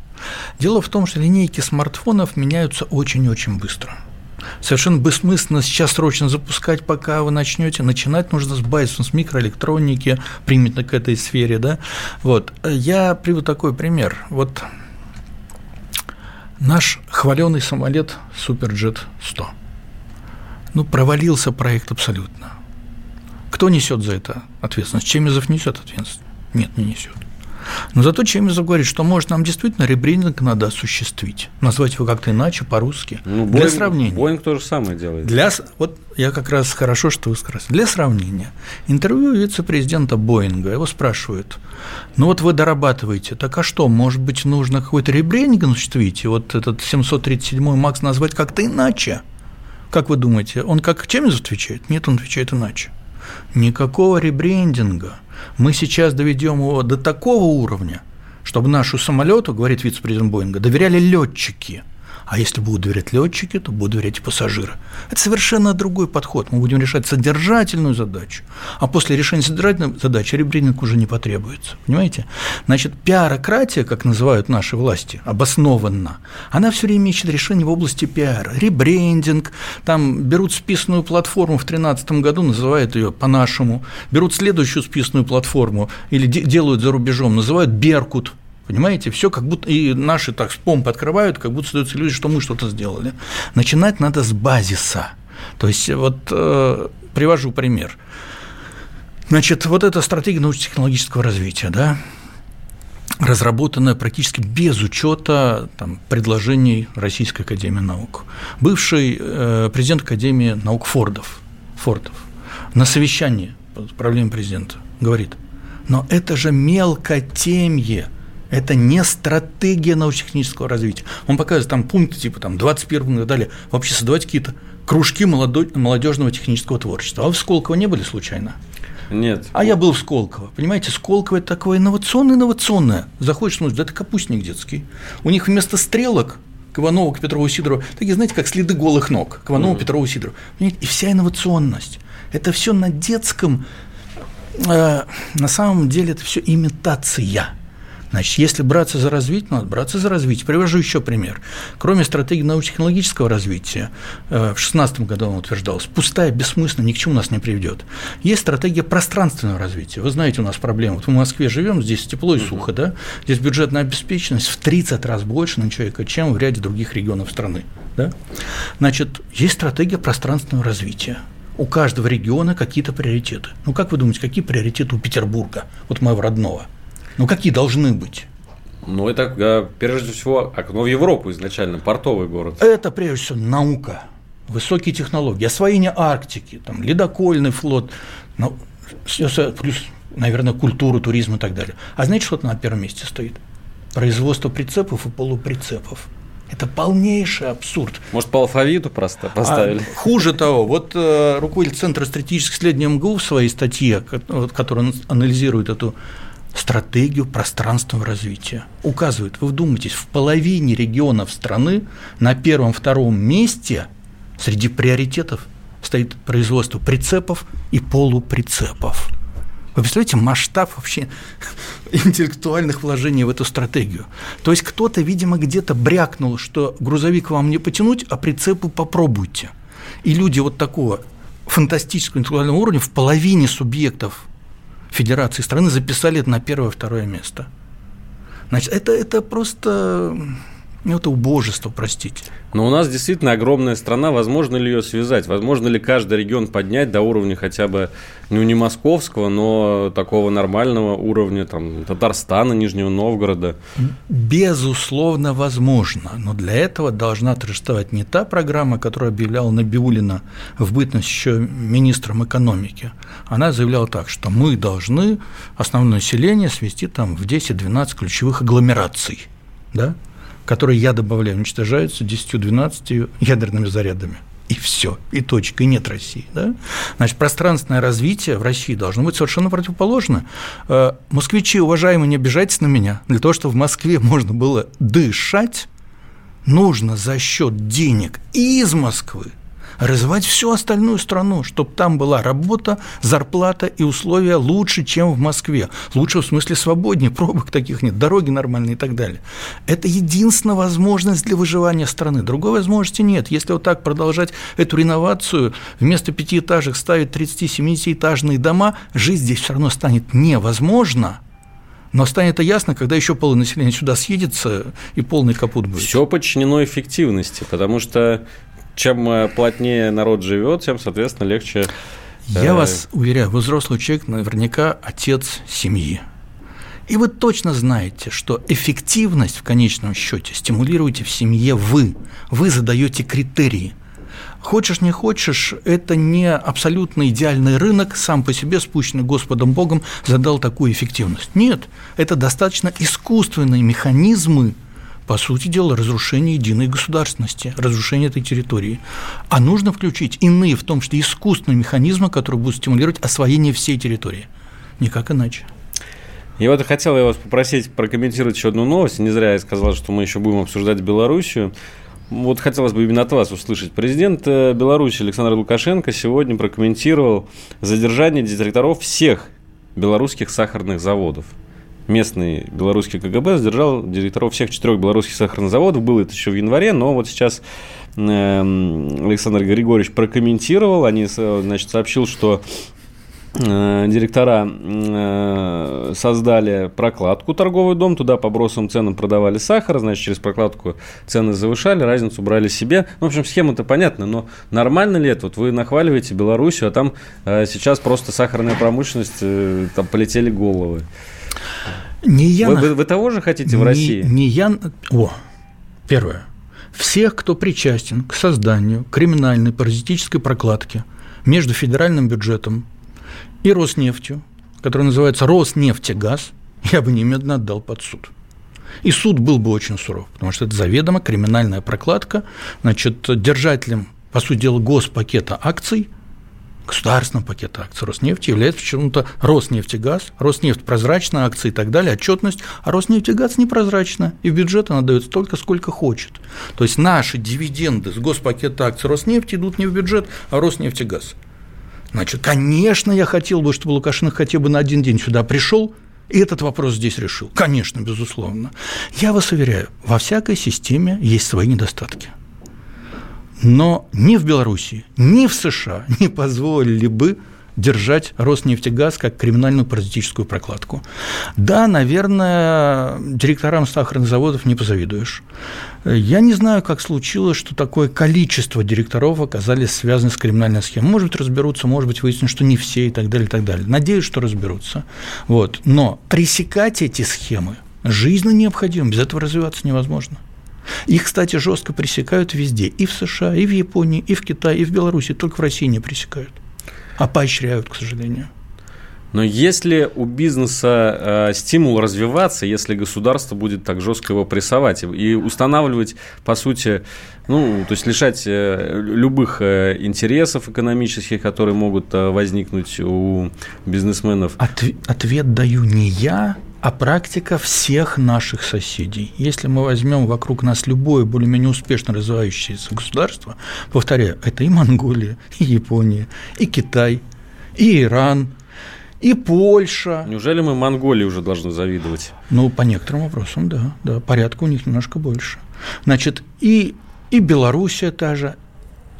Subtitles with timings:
[0.58, 3.96] Дело в том, что линейки смартфонов меняются очень-очень быстро.
[4.60, 7.82] Совершенно бессмысленно сейчас срочно запускать, пока вы начнете.
[7.82, 11.58] Начинать нужно с Байсон, с микроэлектроники, примерно к этой сфере.
[11.58, 11.78] Да?
[12.22, 12.52] Вот.
[12.64, 14.16] Я приведу такой пример.
[14.30, 14.62] Вот
[16.62, 19.48] наш хваленый самолет Суперджет 100.
[20.74, 22.52] Ну, провалился проект абсолютно.
[23.50, 25.06] Кто несет за это ответственность?
[25.06, 26.20] Чемизов несет ответственность?
[26.54, 27.12] Нет, не несет.
[27.94, 32.64] Но зато Чемизов говорит, что, может, нам действительно ребрендинг надо осуществить, назвать его как-то иначе,
[32.64, 34.16] по-русски, ну, для Boeing, сравнения.
[34.16, 35.26] Боинг то же самое делает.
[35.26, 37.64] Для, вот я как раз хорошо, что вы сказали.
[37.68, 38.52] Для сравнения.
[38.88, 40.70] Интервью вице-президента Боинга.
[40.70, 41.58] Его спрашивают,
[42.16, 46.54] ну вот вы дорабатываете, так а что, может быть, нужно какой-то ребрендинг осуществить, и вот
[46.54, 49.22] этот 737 МАКС назвать как-то иначе?
[49.90, 51.90] Как вы думаете, он как Чемизов отвечает?
[51.90, 52.90] Нет, он отвечает иначе.
[53.54, 55.18] Никакого ребрендинга.
[55.58, 58.02] Мы сейчас доведем его до такого уровня,
[58.44, 61.82] чтобы нашу самолету, говорит вице-президент Боинга, доверяли летчики–
[62.26, 64.72] а если будут доверять летчики, то будут доверять и пассажиры.
[65.10, 66.50] Это совершенно другой подход.
[66.50, 68.42] Мы будем решать содержательную задачу,
[68.80, 71.76] а после решения содержательной задачи ребрендинг уже не потребуется.
[71.86, 72.26] Понимаете?
[72.66, 76.18] Значит, пиарократия, как называют наши власти, обоснованно,
[76.50, 78.52] она все время ищет решение в области пиара.
[78.54, 79.52] Ребрендинг,
[79.84, 86.26] там берут списанную платформу в 2013 году, называют ее по-нашему, берут следующую списанную платформу или
[86.26, 88.32] делают за рубежом, называют Беркут,
[88.72, 92.30] Понимаете, все как будто и наши так с помпы открывают, как будто создаются иллюзия, что
[92.30, 93.12] мы что-то сделали.
[93.54, 95.10] Начинать надо с базиса.
[95.58, 97.98] То есть, вот э, привожу пример.
[99.28, 101.98] Значит, вот эта стратегия научно-технологического развития, да,
[103.18, 108.24] разработанная практически без учета там, предложений Российской Академии Наук.
[108.62, 111.42] Бывший э, президент Академии наук Фордов,
[111.76, 112.14] Фордов
[112.72, 115.36] на совещании под управлением президента говорит,
[115.88, 118.08] но это же мелкотемье–
[118.52, 121.04] это не стратегия научно-технического развития.
[121.26, 123.48] Он показывает там пункты типа там 21 и так далее.
[123.70, 124.54] Вообще создавать какие-то
[124.86, 127.24] кружки молодежного технического творчества.
[127.24, 128.54] А вы в Сколково не были случайно?
[129.10, 129.46] Нет.
[129.54, 130.50] А я был в Сколково.
[130.54, 133.06] Понимаете, Сколково– это такое инновационное-инновационное.
[133.20, 134.84] Заходишь, ну, да это капустник детский.
[135.24, 136.36] У них вместо стрелок
[136.74, 139.78] к Иванову, к Петрову Сидору, такие, знаете, как следы голых ног, к Иванову, mm-hmm.
[139.78, 140.34] Петрову Сидору.
[140.58, 142.00] И вся инновационность.
[142.32, 143.64] Это все на детском,
[144.66, 147.54] э, на самом деле это все имитация.
[148.12, 150.46] Значит, если браться за развитие, надо браться за развитие.
[150.46, 151.40] Привожу еще пример.
[151.78, 153.90] Кроме стратегии научно-технологического развития,
[154.28, 157.84] э, в 2016 году он утверждалась, пустая, бессмысленно, ни к чему нас не приведет.
[158.22, 160.02] Есть стратегия пространственного развития.
[160.02, 160.96] Вы знаете, у нас проблема.
[160.96, 162.94] Вот в Москве живем, здесь тепло и сухо, да?
[163.24, 167.64] Здесь бюджетная обеспеченность в 30 раз больше на человека, чем в ряде других регионов страны.
[167.96, 168.12] Да?
[168.78, 171.18] Значит, есть стратегия пространственного развития
[171.58, 173.50] у каждого региона какие-то приоритеты.
[173.66, 176.66] Ну, как вы думаете, какие приоритеты у Петербурга, вот моего родного?
[177.18, 178.26] Ну, какие должны быть?
[178.86, 182.62] Ну, это, э, прежде всего, окно в Европу изначально, портовый город.
[182.62, 184.04] Это, прежде всего, наука,
[184.48, 187.90] высокие технологии, освоение Арктики, там, ледокольный флот,
[188.38, 188.56] ну,
[189.60, 189.84] плюс,
[190.16, 191.74] наверное, культуру, туризм и так далее.
[191.96, 193.34] А знаете, что на первом месте стоит?
[193.94, 196.08] Производство прицепов и полуприцепов.
[196.50, 197.94] Это полнейший абсурд.
[198.12, 199.80] Может, по алфавиту просто поставили?
[199.80, 204.02] А, хуже того, вот э, руководитель Центра стратегических исследований МГУ в своей статье,
[204.54, 205.94] которая анализирует эту
[206.54, 208.64] стратегию пространственного развития.
[208.82, 211.84] Указывает, вы вдумайтесь, в половине регионов страны
[212.20, 213.86] на первом-втором месте
[214.38, 215.46] среди приоритетов
[215.82, 219.10] стоит производство прицепов и полуприцепов.
[219.74, 221.08] Вы представляете масштаб вообще
[221.92, 224.06] интеллектуальных вложений в эту стратегию?
[224.42, 229.50] То есть кто-то, видимо, где-то брякнул, что грузовик вам не потянуть, а прицепы попробуйте.
[230.04, 231.00] И люди вот такого
[231.46, 234.26] фантастического интеллектуального уровня в половине субъектов
[234.92, 237.46] федерации страны записали это на первое-второе место.
[238.50, 240.16] Значит, это, это просто
[240.84, 242.24] ну, это убожество, простите.
[242.54, 244.10] Но у нас действительно огромная страна.
[244.10, 245.28] Возможно ли ее связать?
[245.28, 247.90] Возможно ли каждый регион поднять до уровня хотя бы,
[248.30, 253.54] ну, не московского, но такого нормального уровня, там, Татарстана, Нижнего Новгорода?
[254.08, 256.12] Безусловно, возможно.
[256.18, 260.22] Но для этого должна торжествовать не та программа, которую объявляла Набиулина
[260.58, 262.90] в бытность еще министром экономики.
[263.26, 265.18] Она заявляла так, что мы должны
[265.56, 269.28] основное население свести там в 10-12 ключевых агломераций.
[269.74, 269.94] Да?
[270.44, 274.16] Которые я добавляю, уничтожаются 10-12 ядерными зарядами.
[274.48, 276.26] И все, и точка, и нет России.
[276.34, 276.54] Да?
[276.98, 280.26] Значит, пространственное развитие в России должно быть совершенно противоположно.
[280.68, 283.00] Э, москвичи, уважаемые, не обижайтесь на меня.
[283.08, 285.68] Для того, чтобы в Москве можно было дышать,
[286.44, 289.32] нужно за счет денег из Москвы
[289.86, 295.68] развивать всю остальную страну, чтобы там была работа, зарплата и условия лучше, чем в Москве.
[295.94, 299.20] Лучше в смысле свободнее, пробок таких нет, дороги нормальные и так далее.
[299.66, 302.22] Это единственная возможность для выживания страны.
[302.22, 303.30] Другой возможности нет.
[303.30, 309.70] Если вот так продолжать эту реновацию, вместо пятиэтажек ставить 30-70-этажные дома, жизнь здесь все равно
[309.70, 311.20] станет невозможна.
[311.92, 315.82] Но станет это ясно, когда еще полное сюда съедется и полный капут будет.
[315.82, 318.26] Все подчинено эффективности, потому что
[318.74, 321.66] чем э, плотнее народ живет, тем, соответственно, легче.
[322.28, 326.00] Я э, вас уверяю, вы взрослый человек, наверняка отец семьи.
[326.88, 331.96] И вы точно знаете, что эффективность в конечном счете стимулируете в семье вы.
[332.30, 333.74] Вы задаете критерии.
[334.40, 340.40] Хочешь, не хочешь, это не абсолютно идеальный рынок, сам по себе спущенный Господом Богом задал
[340.40, 341.30] такую эффективность.
[341.34, 344.54] Нет, это достаточно искусственные механизмы,
[345.06, 348.80] по сути дела, разрушение единой государственности, разрушение этой территории.
[349.28, 354.26] А нужно включить иные, в том числе искусственные механизмы, которые будут стимулировать освоение всей территории.
[354.80, 355.44] Никак иначе.
[356.38, 358.98] Я вот хотел я вас попросить прокомментировать еще одну новость.
[358.98, 361.52] Не зря я сказал, что мы еще будем обсуждать Белоруссию.
[362.10, 363.72] Вот хотелось бы именно от вас услышать.
[363.72, 367.28] Президент э, Беларуси Александр Лукашенко сегодня прокомментировал
[367.60, 369.28] задержание директоров всех
[369.76, 371.24] белорусских сахарных заводов
[371.88, 375.82] местный белорусский КГБ задержал директоров всех четырех белорусских сахарных заводов.
[375.82, 377.42] Было это еще в январе, но вот сейчас
[377.96, 382.40] эм, Александр Григорьевич прокомментировал, они, значит, сообщил, что
[383.34, 390.18] э, директора э, создали прокладку торговый дом, туда по бросовым ценам продавали сахар, значит, через
[390.18, 392.86] прокладку цены завышали, разницу брали себе.
[393.00, 395.26] Ну, в общем, схема-то понятна, но нормально ли это?
[395.26, 396.92] Вот вы нахваливаете Белоруссию, а там
[397.24, 399.24] э, сейчас просто сахарная промышленность,
[399.74, 400.82] там полетели головы.
[402.04, 404.02] Не я вы, вы, вы того же хотите в России?
[404.02, 404.52] Не я...
[404.90, 405.12] О,
[405.88, 406.24] первое.
[406.72, 410.84] Всех, кто причастен к созданию криминальной паразитической прокладки
[411.24, 412.66] между федеральным бюджетом
[413.42, 414.22] и Роснефтью,
[414.62, 416.32] которая называется Роснефтегаз,
[416.72, 418.10] я бы немедленно отдал под суд.
[418.82, 422.24] И суд был бы очень суров, потому что это заведомо криминальная прокладка,
[422.62, 425.88] значит, держателем, по сути дела, госпакета акций–
[426.66, 432.70] государственного пакета акций Роснефти является почему-то Роснефтегаз, Роснефть прозрачная акции и так далее, отчетность, а
[432.70, 436.12] Роснефтегаз непрозрачна, и в бюджет она дает столько, сколько хочет.
[436.56, 441.14] То есть наши дивиденды с госпакета акций Роснефти идут не в бюджет, а Роснефтегаз.
[441.92, 445.74] Значит, конечно, я хотел бы, чтобы Лукашенко хотя бы на один день сюда пришел,
[446.08, 447.30] и этот вопрос здесь решил.
[447.34, 448.50] Конечно, безусловно.
[448.96, 452.08] Я вас уверяю, во всякой системе есть свои недостатки–
[453.42, 457.18] но ни в Беларуси, ни в США не позволили бы
[457.56, 460.82] держать Роснефтегаз как криминальную паразитическую прокладку.
[461.36, 465.22] Да, наверное, директорам сахарных заводов не позавидуешь.
[465.84, 470.90] Я не знаю, как случилось, что такое количество директоров оказались связаны с криминальной схемой.
[470.90, 473.66] Может быть, разберутся, может быть, выяснят, что не все и так далее, и так далее.
[473.66, 474.84] Надеюсь, что разберутся.
[475.28, 475.60] Вот.
[475.64, 480.16] Но пресекать эти схемы жизненно необходимо, без этого развиваться невозможно.
[480.86, 484.64] Их, кстати, жестко пресекают везде, и в США, и в Японии, и в Китае, и
[484.64, 486.30] в Беларуси, только в России не пресекают,
[486.98, 488.28] а поощряют, к сожалению.
[489.12, 495.14] Но если у бизнеса э, стимул развиваться, если государство будет так жестко его прессовать и
[495.14, 496.82] устанавливать, по сути,
[497.28, 503.30] ну, то есть лишать э, любых э, интересов экономических, которые могут э, возникнуть у
[503.66, 504.36] бизнесменов.
[504.38, 509.12] Отв- ответ даю не я, а практика всех наших соседей.
[509.18, 513.36] Если мы возьмем вокруг нас любое более-менее успешно развивающееся государство,
[513.72, 516.06] повторяю, это и Монголия, и Япония,
[516.38, 517.00] и Китай,
[517.56, 518.28] и Иран,
[519.00, 520.06] и Польша.
[520.08, 522.12] Неужели мы Монголии уже должны завидовать?
[522.30, 525.40] Ну, по некоторым вопросам, да, да, порядка у них немножко больше.
[525.84, 526.76] Значит, и,
[527.10, 528.36] и Белоруссия та же,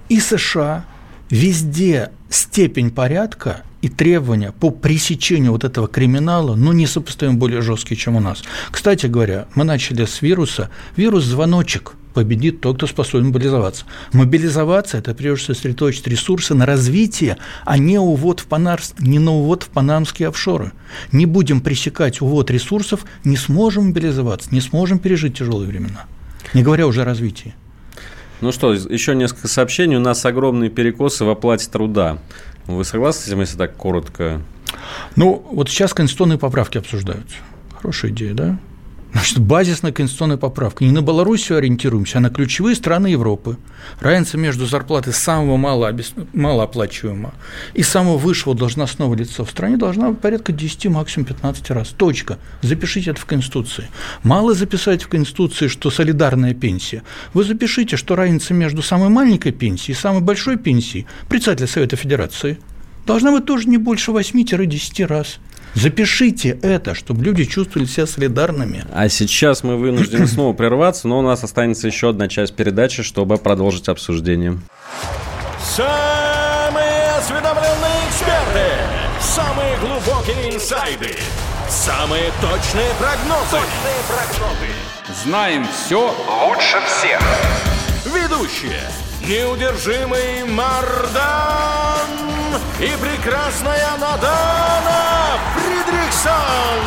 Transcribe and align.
и 0.08 0.18
США, 0.18 0.84
везде 1.32 2.10
степень 2.28 2.90
порядка 2.90 3.62
и 3.80 3.88
требования 3.88 4.52
по 4.52 4.70
пресечению 4.70 5.52
вот 5.52 5.64
этого 5.64 5.88
криминала, 5.88 6.54
ну, 6.54 6.72
несопоставимо 6.72 7.38
более 7.38 7.62
жесткие, 7.62 7.96
чем 7.96 8.14
у 8.14 8.20
нас. 8.20 8.44
Кстати 8.70 9.06
говоря, 9.06 9.48
мы 9.54 9.64
начали 9.64 10.04
с 10.04 10.22
вируса. 10.22 10.70
Вирус– 10.94 11.24
звоночек– 11.24 11.94
победит 12.14 12.60
тот, 12.60 12.76
кто 12.76 12.86
способен 12.86 13.28
мобилизоваться. 13.28 13.86
Мобилизоваться– 14.12 14.98
это 14.98 15.14
прежде 15.14 15.44
всего 15.44 15.54
сосредоточить 15.54 16.06
ресурсы 16.06 16.54
на 16.54 16.66
развитие, 16.66 17.38
а 17.64 17.78
не, 17.78 17.98
увод 17.98 18.40
в 18.40 18.46
панар... 18.46 18.80
не 18.98 19.18
на 19.18 19.32
увод 19.32 19.62
в 19.62 19.68
панамские 19.70 20.28
офшоры. 20.28 20.72
Не 21.12 21.24
будем 21.24 21.62
пресекать 21.62 22.20
увод 22.20 22.50
ресурсов, 22.50 23.06
не 23.24 23.38
сможем 23.38 23.86
мобилизоваться, 23.86 24.50
не 24.52 24.60
сможем 24.60 24.98
пережить 24.98 25.38
тяжелые 25.38 25.66
времена. 25.66 26.04
Не 26.52 26.62
говоря 26.62 26.86
уже 26.86 27.02
о 27.02 27.04
развитии. 27.06 27.54
Ну 28.42 28.50
что, 28.50 28.74
еще 28.74 29.14
несколько 29.14 29.46
сообщений. 29.46 29.96
У 29.96 30.00
нас 30.00 30.26
огромные 30.26 30.68
перекосы 30.68 31.24
в 31.24 31.30
оплате 31.30 31.70
труда. 31.70 32.18
Вы 32.66 32.84
согласны 32.84 33.22
с 33.22 33.28
этим, 33.28 33.40
если 33.40 33.56
так 33.56 33.76
коротко? 33.76 34.42
Ну, 35.14 35.46
вот 35.52 35.68
сейчас 35.68 35.94
конституционные 35.94 36.38
поправки 36.38 36.76
обсуждаются. 36.76 37.36
Хорошая 37.80 38.10
идея, 38.10 38.34
да? 38.34 38.58
Значит, 39.12 39.40
базисная 39.40 39.92
конституционная 39.92 40.38
поправка. 40.38 40.84
Не 40.84 40.90
на 40.90 41.02
Белоруссию 41.02 41.58
ориентируемся, 41.58 42.18
а 42.18 42.20
на 42.22 42.30
ключевые 42.30 42.74
страны 42.74 43.08
Европы. 43.08 43.58
Разница 44.00 44.38
между 44.38 44.66
зарплатой 44.66 45.12
самого 45.12 45.58
мало, 45.58 45.94
малооплачиваемого 46.32 47.34
и 47.74 47.82
самого 47.82 48.16
высшего 48.16 48.54
должностного 48.54 49.14
лица 49.14 49.44
в 49.44 49.50
стране 49.50 49.76
должна 49.76 50.10
быть 50.10 50.20
порядка 50.20 50.52
10, 50.52 50.86
максимум 50.86 51.26
15 51.26 51.70
раз. 51.70 51.88
Точка. 51.88 52.38
Запишите 52.62 53.10
это 53.10 53.20
в 53.20 53.26
Конституции. 53.26 53.88
Мало 54.22 54.54
записать 54.54 55.02
в 55.02 55.08
Конституции, 55.08 55.68
что 55.68 55.90
солидарная 55.90 56.54
пенсия. 56.54 57.02
Вы 57.34 57.44
запишите, 57.44 57.96
что 57.96 58.16
разница 58.16 58.54
между 58.54 58.80
самой 58.80 59.10
маленькой 59.10 59.52
пенсией 59.52 59.94
и 59.94 60.00
самой 60.00 60.22
большой 60.22 60.56
пенсией 60.56 61.06
председателя 61.28 61.66
Совета 61.66 61.96
Федерации 61.96 62.58
должна 63.06 63.32
быть 63.32 63.44
тоже 63.44 63.68
не 63.68 63.76
больше 63.76 64.10
8-10 64.12 65.06
раз. 65.06 65.38
Запишите 65.74 66.58
это, 66.62 66.94
чтобы 66.94 67.24
люди 67.24 67.44
чувствовали 67.44 67.86
себя 67.86 68.06
солидарными. 68.06 68.84
А 68.92 69.08
сейчас 69.08 69.62
мы 69.64 69.76
вынуждены 69.76 70.26
снова 70.28 70.52
прерваться, 70.52 71.08
но 71.08 71.18
у 71.18 71.22
нас 71.22 71.42
останется 71.44 71.86
еще 71.86 72.10
одна 72.10 72.28
часть 72.28 72.54
передачи, 72.54 73.02
чтобы 73.02 73.38
продолжить 73.38 73.88
обсуждение. 73.88 74.58
Самые 75.64 77.10
осведомленные 77.18 78.08
эксперты, 78.08 78.66
самые 79.20 79.76
глубокие 79.78 80.54
инсайды, 80.54 81.14
самые 81.68 82.30
точные 82.40 82.90
прогнозы. 82.98 83.50
Точные 83.50 84.00
прогнозы. 84.08 85.22
Знаем 85.24 85.66
все 85.66 86.14
лучше 86.46 86.78
всех. 86.86 87.20
Ведущие. 88.42 88.82
Неудержимый 89.24 90.44
Мардан 90.44 92.00
и 92.80 92.90
прекрасная 93.00 93.96
Надана 93.98 95.38
Фридрихсон. 95.54 96.80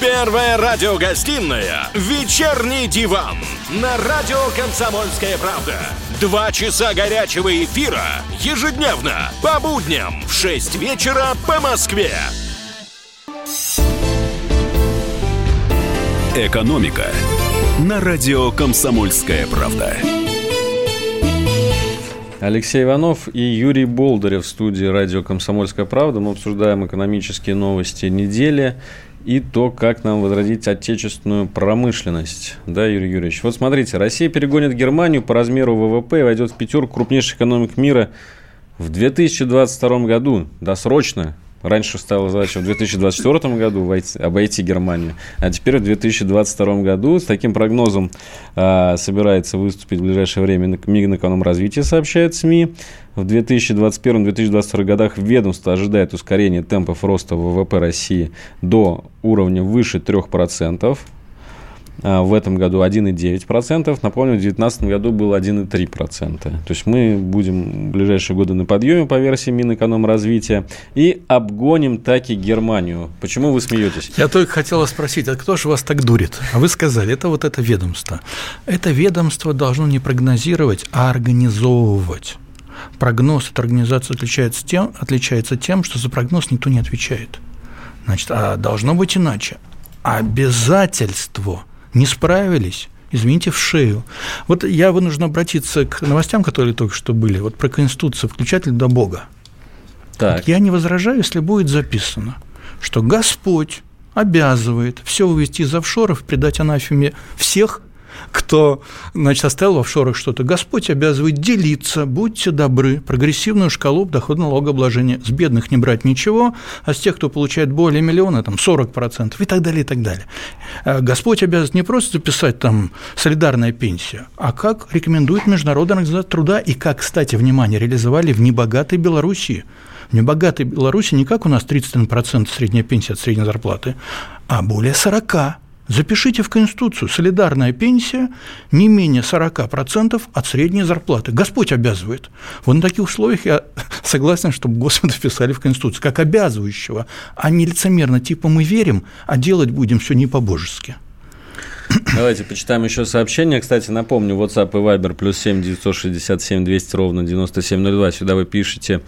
Первая 0.00 0.56
радиогостинная 0.56 1.90
«Вечерний 1.92 2.86
диван» 2.86 3.36
на 3.68 3.98
радио 3.98 4.38
«Комсомольская 4.56 5.36
правда». 5.36 5.74
Два 6.20 6.50
часа 6.52 6.94
горячего 6.94 7.54
эфира 7.62 8.22
ежедневно 8.38 9.30
по 9.42 9.60
будням 9.60 10.22
в 10.26 10.32
6 10.32 10.76
вечера 10.76 11.34
по 11.46 11.60
Москве. 11.60 12.12
«Экономика» 16.34 17.12
на 17.82 18.00
радио 18.00 18.52
«Комсомольская 18.52 19.46
правда». 19.48 19.96
Алексей 22.38 22.84
Иванов 22.84 23.28
и 23.34 23.40
Юрий 23.40 23.86
Болдырев 23.86 24.44
в 24.44 24.48
студии 24.48 24.84
радио 24.84 25.24
«Комсомольская 25.24 25.84
правда». 25.84 26.20
Мы 26.20 26.30
обсуждаем 26.30 26.86
экономические 26.86 27.56
новости 27.56 28.06
недели 28.06 28.76
и 29.24 29.40
то, 29.40 29.70
как 29.70 30.04
нам 30.04 30.22
возродить 30.22 30.68
отечественную 30.68 31.48
промышленность. 31.48 32.56
Да, 32.66 32.86
Юрий 32.86 33.10
Юрьевич? 33.10 33.42
Вот 33.42 33.54
смотрите, 33.54 33.96
Россия 33.96 34.28
перегонит 34.28 34.74
Германию 34.74 35.22
по 35.22 35.34
размеру 35.34 35.74
ВВП 35.74 36.20
и 36.20 36.22
войдет 36.22 36.52
в 36.52 36.56
пятерку 36.56 36.94
крупнейших 36.94 37.36
экономик 37.36 37.76
мира 37.76 38.10
в 38.78 38.90
2022 38.90 40.06
году. 40.06 40.46
Досрочно. 40.60 41.36
Раньше 41.62 41.98
стала 41.98 42.28
задача 42.28 42.60
в 42.60 42.64
2024 42.64 43.54
году 43.56 43.84
войти, 43.84 44.18
обойти 44.18 44.62
Германию, 44.62 45.14
а 45.38 45.50
теперь 45.50 45.78
в 45.78 45.82
2022 45.82 46.82
году 46.82 47.18
с 47.18 47.24
таким 47.24 47.54
прогнозом 47.54 48.10
а, 48.56 48.96
собирается 48.96 49.58
выступить 49.58 50.00
в 50.00 50.02
ближайшее 50.02 50.44
время 50.44 50.78
Минэкономразвитие, 50.86 51.84
сообщает 51.84 52.34
СМИ. 52.34 52.74
В 53.14 53.26
2021-2022 53.26 54.84
годах 54.84 55.18
ведомство 55.18 55.74
ожидает 55.74 56.14
ускорения 56.14 56.62
темпов 56.62 57.04
роста 57.04 57.36
ВВП 57.36 57.78
России 57.78 58.32
до 58.62 59.04
уровня 59.22 59.62
выше 59.62 59.98
3%. 59.98 60.98
А, 62.02 62.22
в 62.22 62.34
этом 62.34 62.56
году 62.56 62.82
1,9%. 62.82 63.98
Напомню, 64.02 64.34
в 64.34 64.40
2019 64.40 64.84
году 64.84 65.12
было 65.12 65.38
1,3%. 65.38 66.38
То 66.38 66.50
есть 66.68 66.86
мы 66.86 67.16
будем 67.16 67.88
в 67.88 67.92
ближайшие 67.92 68.36
годы 68.36 68.54
на 68.54 68.64
подъеме 68.64 69.06
по 69.06 69.18
версии 69.18 69.50
Минэкономразвития 69.50 70.66
и 70.94 71.22
обгоним 71.28 71.98
таки 71.98 72.34
Германию. 72.34 73.10
Почему 73.20 73.52
вы 73.52 73.60
смеетесь? 73.60 74.12
Я 74.16 74.28
только 74.28 74.52
хотела 74.52 74.86
спросить, 74.86 75.28
а 75.28 75.36
кто 75.36 75.56
же 75.56 75.68
вас 75.68 75.82
так 75.82 76.02
дурит? 76.04 76.38
А 76.52 76.58
вы 76.58 76.68
сказали, 76.68 77.12
это 77.12 77.28
вот 77.28 77.44
это 77.44 77.62
ведомство. 77.62 78.20
Это 78.66 78.90
ведомство 78.90 79.52
должно 79.52 79.86
не 79.86 79.98
прогнозировать, 79.98 80.86
а 80.92 81.10
организовывать. 81.10 82.36
Прогноз 82.98 83.50
от 83.50 83.58
организации 83.58 84.14
отличается 84.14 84.66
тем, 84.66 84.92
отличается 84.98 85.56
тем, 85.56 85.84
что 85.84 85.98
за 85.98 86.08
прогноз 86.08 86.50
никто 86.50 86.68
не 86.68 86.80
отвечает. 86.80 87.38
Значит, 88.06 88.30
а 88.30 88.56
должно 88.56 88.94
быть 88.94 89.16
иначе. 89.16 89.58
Обязательство– 90.02 91.62
не 91.94 92.06
справились, 92.06 92.88
извините, 93.10 93.50
в 93.50 93.58
шею. 93.58 94.04
Вот 94.48 94.64
я 94.64 94.92
вынужден 94.92 95.24
обратиться 95.24 95.84
к 95.84 96.02
новостям, 96.02 96.42
которые 96.42 96.74
только 96.74 96.94
что 96.94 97.12
были, 97.12 97.38
вот 97.38 97.56
про 97.56 97.68
Конституцию, 97.68 98.30
включатель 98.30 98.72
до 98.72 98.88
Бога. 98.88 99.24
Так. 100.18 100.38
Вот 100.38 100.48
я 100.48 100.58
не 100.58 100.70
возражаю, 100.70 101.18
если 101.18 101.40
будет 101.40 101.68
записано, 101.68 102.36
что 102.80 103.02
Господь 103.02 103.82
обязывает 104.14 105.00
все 105.04 105.26
вывести 105.26 105.62
из 105.62 105.74
офшоров, 105.74 106.22
предать 106.22 106.60
анафеме 106.60 107.12
всех, 107.36 107.82
кто, 108.30 108.82
значит, 109.14 109.44
оставил 109.44 109.74
в 109.74 109.80
офшорах 109.80 110.16
что-то. 110.16 110.44
Господь 110.44 110.90
обязывает 110.90 111.38
делиться, 111.38 112.06
будьте 112.06 112.50
добры, 112.50 113.00
прогрессивную 113.00 113.70
шкалу 113.70 114.04
доходного 114.04 114.50
налогообложения. 114.50 115.20
С 115.24 115.30
бедных 115.30 115.70
не 115.70 115.76
брать 115.76 116.04
ничего, 116.04 116.54
а 116.84 116.94
с 116.94 116.98
тех, 116.98 117.16
кто 117.16 117.28
получает 117.28 117.72
более 117.72 118.02
миллиона, 118.02 118.42
там 118.42 118.54
40% 118.54 119.34
и 119.38 119.44
так 119.44 119.62
далее, 119.62 119.82
и 119.82 119.84
так 119.84 120.02
далее. 120.02 120.26
Э, 120.84 121.00
Господь 121.00 121.42
обязан 121.42 121.70
не 121.74 121.82
просто 121.82 122.18
записать 122.18 122.58
там 122.58 122.90
солидарная 123.16 123.72
пенсия, 123.72 124.26
а 124.36 124.52
как 124.52 124.88
рекомендует 124.92 125.46
Международная 125.46 125.96
организация 125.96 126.28
труда 126.28 126.58
и 126.60 126.74
как, 126.74 127.00
кстати, 127.00 127.36
внимание, 127.36 127.78
реализовали 127.78 128.32
в 128.32 128.40
небогатой 128.40 128.98
Белоруссии. 128.98 129.64
В 130.10 130.14
небогатой 130.14 130.66
Беларуси 130.66 131.14
не 131.14 131.24
как 131.24 131.46
у 131.46 131.48
нас 131.48 131.64
31% 131.64 132.48
средняя 132.48 132.84
пенсия 132.84 133.14
от 133.14 133.18
средней 133.18 133.44
зарплаты, 133.44 133.96
а 134.46 134.62
более 134.62 134.92
40%. 134.92 135.54
Запишите 135.88 136.42
в 136.42 136.48
Конституцию, 136.48 137.08
солидарная 137.08 137.72
пенсия 137.72 138.28
не 138.70 138.88
менее 138.88 139.22
40% 139.22 140.22
от 140.32 140.46
средней 140.46 140.84
зарплаты. 140.84 141.32
Господь 141.32 141.72
обязывает. 141.72 142.30
Вот 142.64 142.74
на 142.74 142.82
таких 142.82 143.04
условиях 143.04 143.44
я 143.44 143.64
согласен, 144.02 144.52
чтобы 144.52 144.76
Господа 144.76 145.12
вписали 145.12 145.52
в 145.52 145.60
Конституцию, 145.60 146.02
как 146.02 146.18
обязывающего, 146.18 147.06
а 147.34 147.50
не 147.50 147.66
лицемерно, 147.66 148.20
типа 148.20 148.48
мы 148.48 148.64
верим, 148.64 149.04
а 149.26 149.36
делать 149.36 149.70
будем 149.70 149.98
все 149.98 150.14
не 150.14 150.26
по-божески. 150.26 150.96
Давайте 152.14 152.44
почитаем 152.44 152.84
еще 152.84 153.04
сообщение. 153.04 153.60
Кстати, 153.60 153.90
напомню, 153.90 154.34
WhatsApp 154.36 154.70
и 154.70 154.76
Viber 154.76 155.14
плюс 155.14 155.38
7 155.38 155.62
967 155.62 156.64
200 156.64 156.96
ровно 156.96 157.22
9702. 157.22 158.12
Сюда 158.12 158.34
вы 158.34 158.44
пишете 158.44 159.00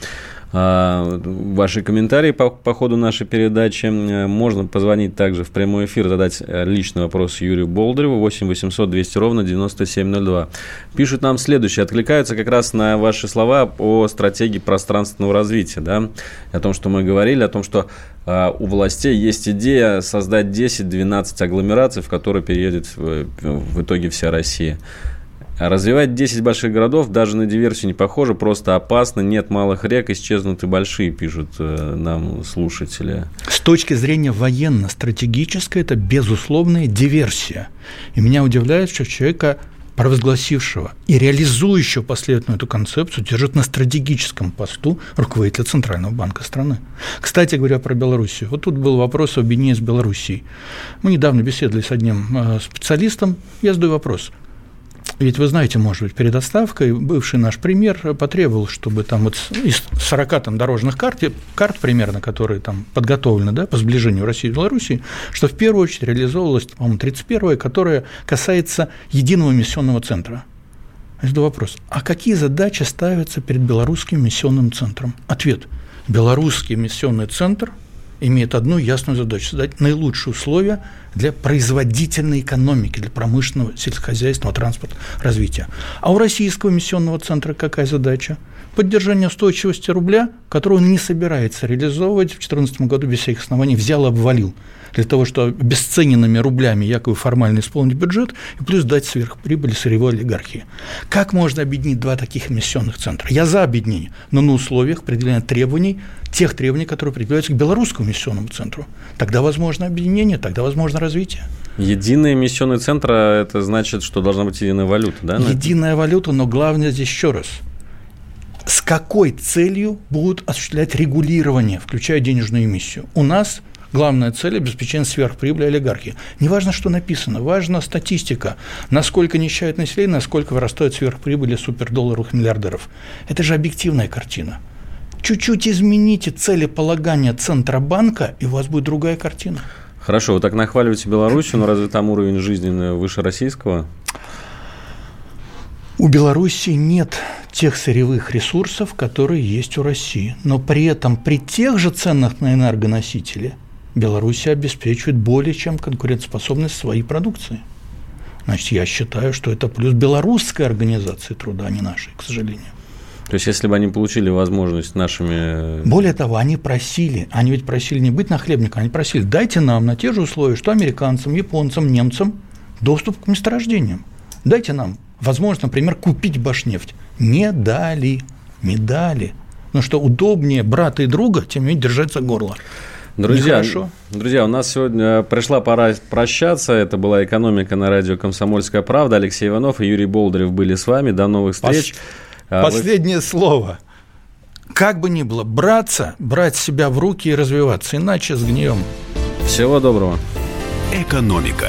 ваши 0.54 1.82
комментарии 1.82 2.30
по, 2.30 2.48
по 2.48 2.74
ходу 2.74 2.96
нашей 2.96 3.26
передачи. 3.26 3.86
Можно 3.86 4.66
позвонить 4.66 5.16
также 5.16 5.42
в 5.42 5.50
прямой 5.50 5.86
эфир, 5.86 6.08
задать 6.08 6.40
э, 6.46 6.64
личный 6.64 7.02
вопрос 7.02 7.40
Юрию 7.40 7.66
Болдыреву 7.66 8.20
8 8.20 8.46
800 8.46 8.88
200 8.88 9.18
ровно 9.18 9.42
9702. 9.42 10.48
Пишут 10.94 11.22
нам 11.22 11.38
следующее. 11.38 11.82
Откликаются 11.82 12.36
как 12.36 12.46
раз 12.46 12.72
на 12.72 12.96
ваши 12.98 13.26
слова 13.26 13.68
о 13.78 14.06
стратегии 14.06 14.60
пространственного 14.60 15.34
развития. 15.34 15.80
Да? 15.80 16.08
О 16.52 16.60
том, 16.60 16.72
что 16.72 16.88
мы 16.88 17.02
говорили, 17.02 17.42
о 17.42 17.48
том, 17.48 17.64
что 17.64 17.88
а, 18.24 18.54
у 18.56 18.66
властей 18.66 19.16
есть 19.16 19.48
идея 19.48 20.02
создать 20.02 20.46
10-12 20.46 21.42
агломераций, 21.42 22.00
в 22.00 22.08
которые 22.08 22.44
переедет 22.44 22.96
в, 22.96 23.26
в 23.42 23.82
итоге 23.82 24.08
вся 24.08 24.30
Россия. 24.30 24.78
Развивать 25.58 26.14
10 26.14 26.42
больших 26.42 26.72
городов 26.72 27.10
даже 27.10 27.36
на 27.36 27.46
диверсию 27.46 27.88
не 27.88 27.94
похоже, 27.94 28.34
просто 28.34 28.74
опасно, 28.74 29.20
нет 29.20 29.50
малых 29.50 29.84
рек, 29.84 30.10
исчезнут 30.10 30.64
и 30.64 30.66
большие, 30.66 31.12
пишут 31.12 31.48
э, 31.58 31.94
нам 31.96 32.42
слушатели. 32.44 33.26
С 33.48 33.60
точки 33.60 33.94
зрения 33.94 34.32
военно-стратегической, 34.32 35.82
это 35.82 35.94
безусловная 35.94 36.88
диверсия. 36.88 37.68
И 38.14 38.20
меня 38.20 38.42
удивляет, 38.42 38.90
что 38.90 39.04
человека 39.04 39.58
провозгласившего 39.94 40.92
и 41.06 41.18
реализующего 41.18 42.02
последовательно 42.02 42.56
эту 42.56 42.66
концепцию 42.66 43.24
держит 43.24 43.54
на 43.54 43.62
стратегическом 43.62 44.50
посту 44.50 44.98
руководителя 45.14 45.64
Центрального 45.64 46.12
банка 46.12 46.42
страны. 46.42 46.78
Кстати 47.20 47.54
говоря 47.54 47.78
про 47.78 47.94
Белоруссию, 47.94 48.50
вот 48.50 48.62
тут 48.62 48.76
был 48.76 48.96
вопрос 48.96 49.38
об 49.38 49.44
объединении 49.44 49.74
с 49.74 49.80
Белоруссией. 49.80 50.42
Мы 51.02 51.12
недавно 51.12 51.42
беседовали 51.42 51.82
с 51.82 51.92
одним 51.92 52.26
э, 52.36 52.58
специалистом, 52.60 53.36
я 53.62 53.72
задаю 53.72 53.92
вопрос– 53.92 54.32
ведь 55.18 55.38
вы 55.38 55.46
знаете, 55.46 55.78
может 55.78 56.02
быть, 56.02 56.14
перед 56.14 56.34
отставкой 56.34 56.92
бывший 56.92 57.38
наш 57.38 57.58
премьер 57.58 58.14
потребовал, 58.14 58.66
чтобы 58.66 59.04
там 59.04 59.24
вот 59.24 59.36
из 59.50 59.82
40 60.00 60.42
там, 60.42 60.58
дорожных 60.58 60.96
карт, 60.96 61.22
карт 61.54 61.78
примерно, 61.78 62.20
которые 62.20 62.60
там 62.60 62.84
подготовлены 62.94 63.52
да, 63.52 63.66
по 63.66 63.76
сближению 63.76 64.24
России 64.24 64.48
и 64.48 64.52
Белоруссии, 64.52 65.02
что 65.32 65.48
в 65.48 65.52
первую 65.52 65.84
очередь 65.84 66.04
реализовывалась, 66.04 66.64
по-моему, 66.64 66.98
31-я, 66.98 67.56
которая 67.56 68.04
касается 68.26 68.88
единого 69.10 69.52
миссионного 69.52 70.00
центра. 70.00 70.44
Это 71.22 71.40
вопрос. 71.40 71.76
А 71.88 72.00
какие 72.00 72.34
задачи 72.34 72.82
ставятся 72.82 73.40
перед 73.40 73.62
белорусским 73.62 74.22
миссионным 74.22 74.72
центром? 74.72 75.14
Ответ. 75.26 75.68
Белорусский 76.06 76.74
миссионный 76.74 77.26
центр 77.26 77.72
имеет 78.20 78.54
одну 78.54 78.78
ясную 78.78 79.16
задачу– 79.16 79.48
создать 79.50 79.80
наилучшие 79.80 80.32
условия 80.32 80.82
для 81.14 81.32
производительной 81.32 82.40
экономики, 82.40 83.00
для 83.00 83.10
промышленного, 83.10 83.76
сельскохозяйственного, 83.76 84.54
транспорта, 84.54 84.96
развития. 85.20 85.68
А 86.00 86.12
у 86.12 86.18
Российского 86.18 86.70
миссионного 86.70 87.18
центра 87.18 87.54
какая 87.54 87.86
задача? 87.86 88.38
Поддержание 88.76 89.28
устойчивости 89.28 89.90
рубля, 89.90 90.30
которую 90.48 90.80
он 90.80 90.90
не 90.90 90.98
собирается 90.98 91.66
реализовывать 91.66 92.30
в 92.30 92.38
2014 92.38 92.80
году 92.82 93.06
без 93.06 93.20
всяких 93.20 93.42
оснований, 93.42 93.76
взял 93.76 94.04
и 94.04 94.08
обвалил 94.08 94.54
для 94.94 95.04
того, 95.04 95.24
чтобы 95.24 95.56
обесцененными 95.60 96.38
рублями 96.38 96.84
якобы 96.84 97.16
формально 97.16 97.60
исполнить 97.60 97.96
бюджет 97.96 98.34
и 98.60 98.64
плюс 98.64 98.84
дать 98.84 99.04
сверхприбыль 99.04 99.74
сырьевой 99.74 100.12
олигархии. 100.12 100.64
Как 101.08 101.32
можно 101.32 101.62
объединить 101.62 102.00
два 102.00 102.16
таких 102.16 102.50
эмиссионных 102.50 102.98
центра? 102.98 103.28
Я 103.30 103.46
за 103.46 103.62
объединение, 103.62 104.12
но 104.30 104.40
на 104.40 104.52
условиях 104.52 105.00
определения 105.00 105.40
требований, 105.40 106.00
тех 106.30 106.54
требований, 106.54 106.86
которые 106.86 107.12
предъявляются 107.12 107.52
к 107.52 107.56
белорусскому 107.56 108.08
эмиссионному 108.08 108.48
центру. 108.48 108.86
Тогда 109.18 109.42
возможно 109.42 109.86
объединение, 109.86 110.38
тогда 110.38 110.62
возможно 110.62 111.00
развитие. 111.00 111.44
Единый 111.76 112.34
эмиссионный 112.34 112.78
центр– 112.78 113.12
это 113.12 113.62
значит, 113.62 114.02
что 114.02 114.20
должна 114.20 114.44
быть 114.44 114.60
единая 114.60 114.86
валюта, 114.86 115.16
да? 115.22 115.36
Единая 115.36 115.96
валюта, 115.96 116.32
но 116.32 116.46
главное 116.46 116.90
здесь 116.90 117.08
еще 117.08 117.32
раз– 117.32 117.46
с 118.66 118.80
какой 118.80 119.30
целью 119.30 119.98
будут 120.10 120.42
осуществлять 120.48 120.94
регулирование, 120.94 121.78
включая 121.78 122.20
денежную 122.20 122.64
эмиссию. 122.64 123.06
У 123.14 123.22
нас 123.22 123.60
главная 123.94 124.32
цель– 124.32 124.56
обеспечение 124.58 125.06
сверхприбыли 125.06 125.66
олигархии. 125.66 126.16
Не 126.40 126.48
важно, 126.48 126.72
что 126.72 126.90
написано, 126.90 127.40
важна 127.40 127.80
статистика, 127.80 128.56
насколько 128.90 129.38
нищает 129.38 129.78
население, 129.78 130.16
насколько 130.16 130.52
вырастают 130.52 130.94
сверхприбыли 130.94 131.54
супердолларовых 131.54 132.32
миллиардеров. 132.32 132.88
Это 133.28 133.42
же 133.44 133.54
объективная 133.54 134.08
картина. 134.08 134.58
Чуть-чуть 135.22 135.68
измените 135.68 136.32
целеполагание 136.32 137.32
Центробанка, 137.32 138.34
и 138.40 138.46
у 138.46 138.50
вас 138.50 138.66
будет 138.66 138.84
другая 138.84 139.16
картина. 139.16 139.60
Хорошо, 140.00 140.34
вы 140.34 140.40
так 140.40 140.52
нахваливаете 140.52 141.08
Белоруссию, 141.08 141.60
но 141.60 141.66
разве 141.66 141.86
там 141.88 142.10
уровень 142.10 142.38
жизни 142.38 142.94
выше 142.94 143.22
российского? 143.22 143.86
У 145.96 146.08
Беларуси 146.08 146.70
нет 146.70 147.16
тех 147.52 147.76
сырьевых 147.76 148.32
ресурсов, 148.32 148.94
которые 148.94 149.40
есть 149.42 149.78
у 149.78 149.84
России. 149.84 150.34
Но 150.42 150.58
при 150.58 150.84
этом 150.86 151.16
при 151.16 151.38
тех 151.38 151.78
же 151.78 151.90
ценах 151.90 152.40
на 152.40 152.52
энергоносители 152.52 153.54
Беларусь 153.94 154.46
обеспечивает 154.46 155.16
более 155.16 155.54
чем 155.54 155.78
конкурентоспособность 155.78 156.76
своей 156.76 157.02
продукции. 157.02 157.60
Значит, 158.46 158.72
я 158.72 158.84
считаю, 158.86 159.32
что 159.32 159.50
это 159.50 159.68
плюс 159.68 159.94
белорусской 159.94 160.66
организации 160.66 161.34
труда, 161.34 161.66
а 161.66 161.70
не 161.70 161.80
нашей, 161.80 162.12
к 162.16 162.22
сожалению. 162.22 162.66
То 163.28 163.34
есть, 163.34 163.46
если 163.46 163.68
бы 163.68 163.76
они 163.76 163.88
получили 163.88 164.28
возможность 164.28 164.94
нашими... 164.94 165.82
Более 165.88 166.12
того, 166.12 166.36
они 166.36 166.58
просили, 166.58 167.26
они 167.30 167.52
ведь 167.52 167.64
просили 167.64 167.98
не 167.98 168.10
быть 168.10 168.28
нахлебником, 168.28 168.82
они 168.82 168.90
просили, 168.90 169.22
дайте 169.22 169.60
нам 169.60 169.86
на 169.86 169.96
те 169.96 170.12
же 170.12 170.20
условия, 170.22 170.56
что 170.56 170.72
американцам, 170.72 171.34
японцам, 171.34 171.90
немцам 171.90 172.34
доступ 172.82 173.24
к 173.24 173.28
месторождениям. 173.28 174.04
Дайте 174.44 174.74
нам 174.74 174.98
возможность, 175.20 175.62
например, 175.62 175.94
купить 175.94 176.38
Башнефть. 176.38 176.94
Не 177.18 177.50
дали, 177.50 178.20
не 178.62 178.76
дали. 178.76 179.32
Ну 179.72 179.80
что, 179.80 180.00
удобнее 180.00 180.62
брата 180.62 181.02
и 181.02 181.06
друга, 181.06 181.46
тем 181.48 181.62
не 181.62 181.68
менее, 181.68 181.82
держать 181.82 182.12
за 182.12 182.20
горло. 182.20 182.56
Друзья, 183.16 183.62
друзья, 184.10 184.44
у 184.44 184.48
нас 184.48 184.72
сегодня 184.72 185.22
пришла 185.22 185.60
пора 185.60 185.94
прощаться. 186.10 186.72
Это 186.72 186.96
была 186.96 187.22
«Экономика» 187.22 187.76
на 187.76 187.88
радио 187.88 188.16
«Комсомольская 188.16 188.82
правда». 188.82 189.16
Алексей 189.16 189.48
Иванов 189.48 189.80
и 189.80 189.86
Юрий 189.86 190.06
Болдырев 190.06 190.50
были 190.50 190.74
с 190.74 190.88
вами. 190.88 191.12
До 191.12 191.28
новых 191.28 191.54
встреч. 191.54 191.94
Пос... 192.48 192.74
Последнее 192.74 193.18
Вы... 193.18 193.22
слово. 193.22 193.78
Как 194.72 194.98
бы 194.98 195.10
ни 195.10 195.22
было, 195.22 195.44
браться, 195.44 196.16
брать 196.18 196.56
себя 196.56 196.90
в 196.90 196.98
руки 196.98 197.28
и 197.28 197.34
развиваться, 197.36 197.98
иначе 197.98 198.34
сгнием. 198.34 198.78
Всего 199.46 199.78
доброго. 199.78 200.18
«Экономика». 200.92 201.68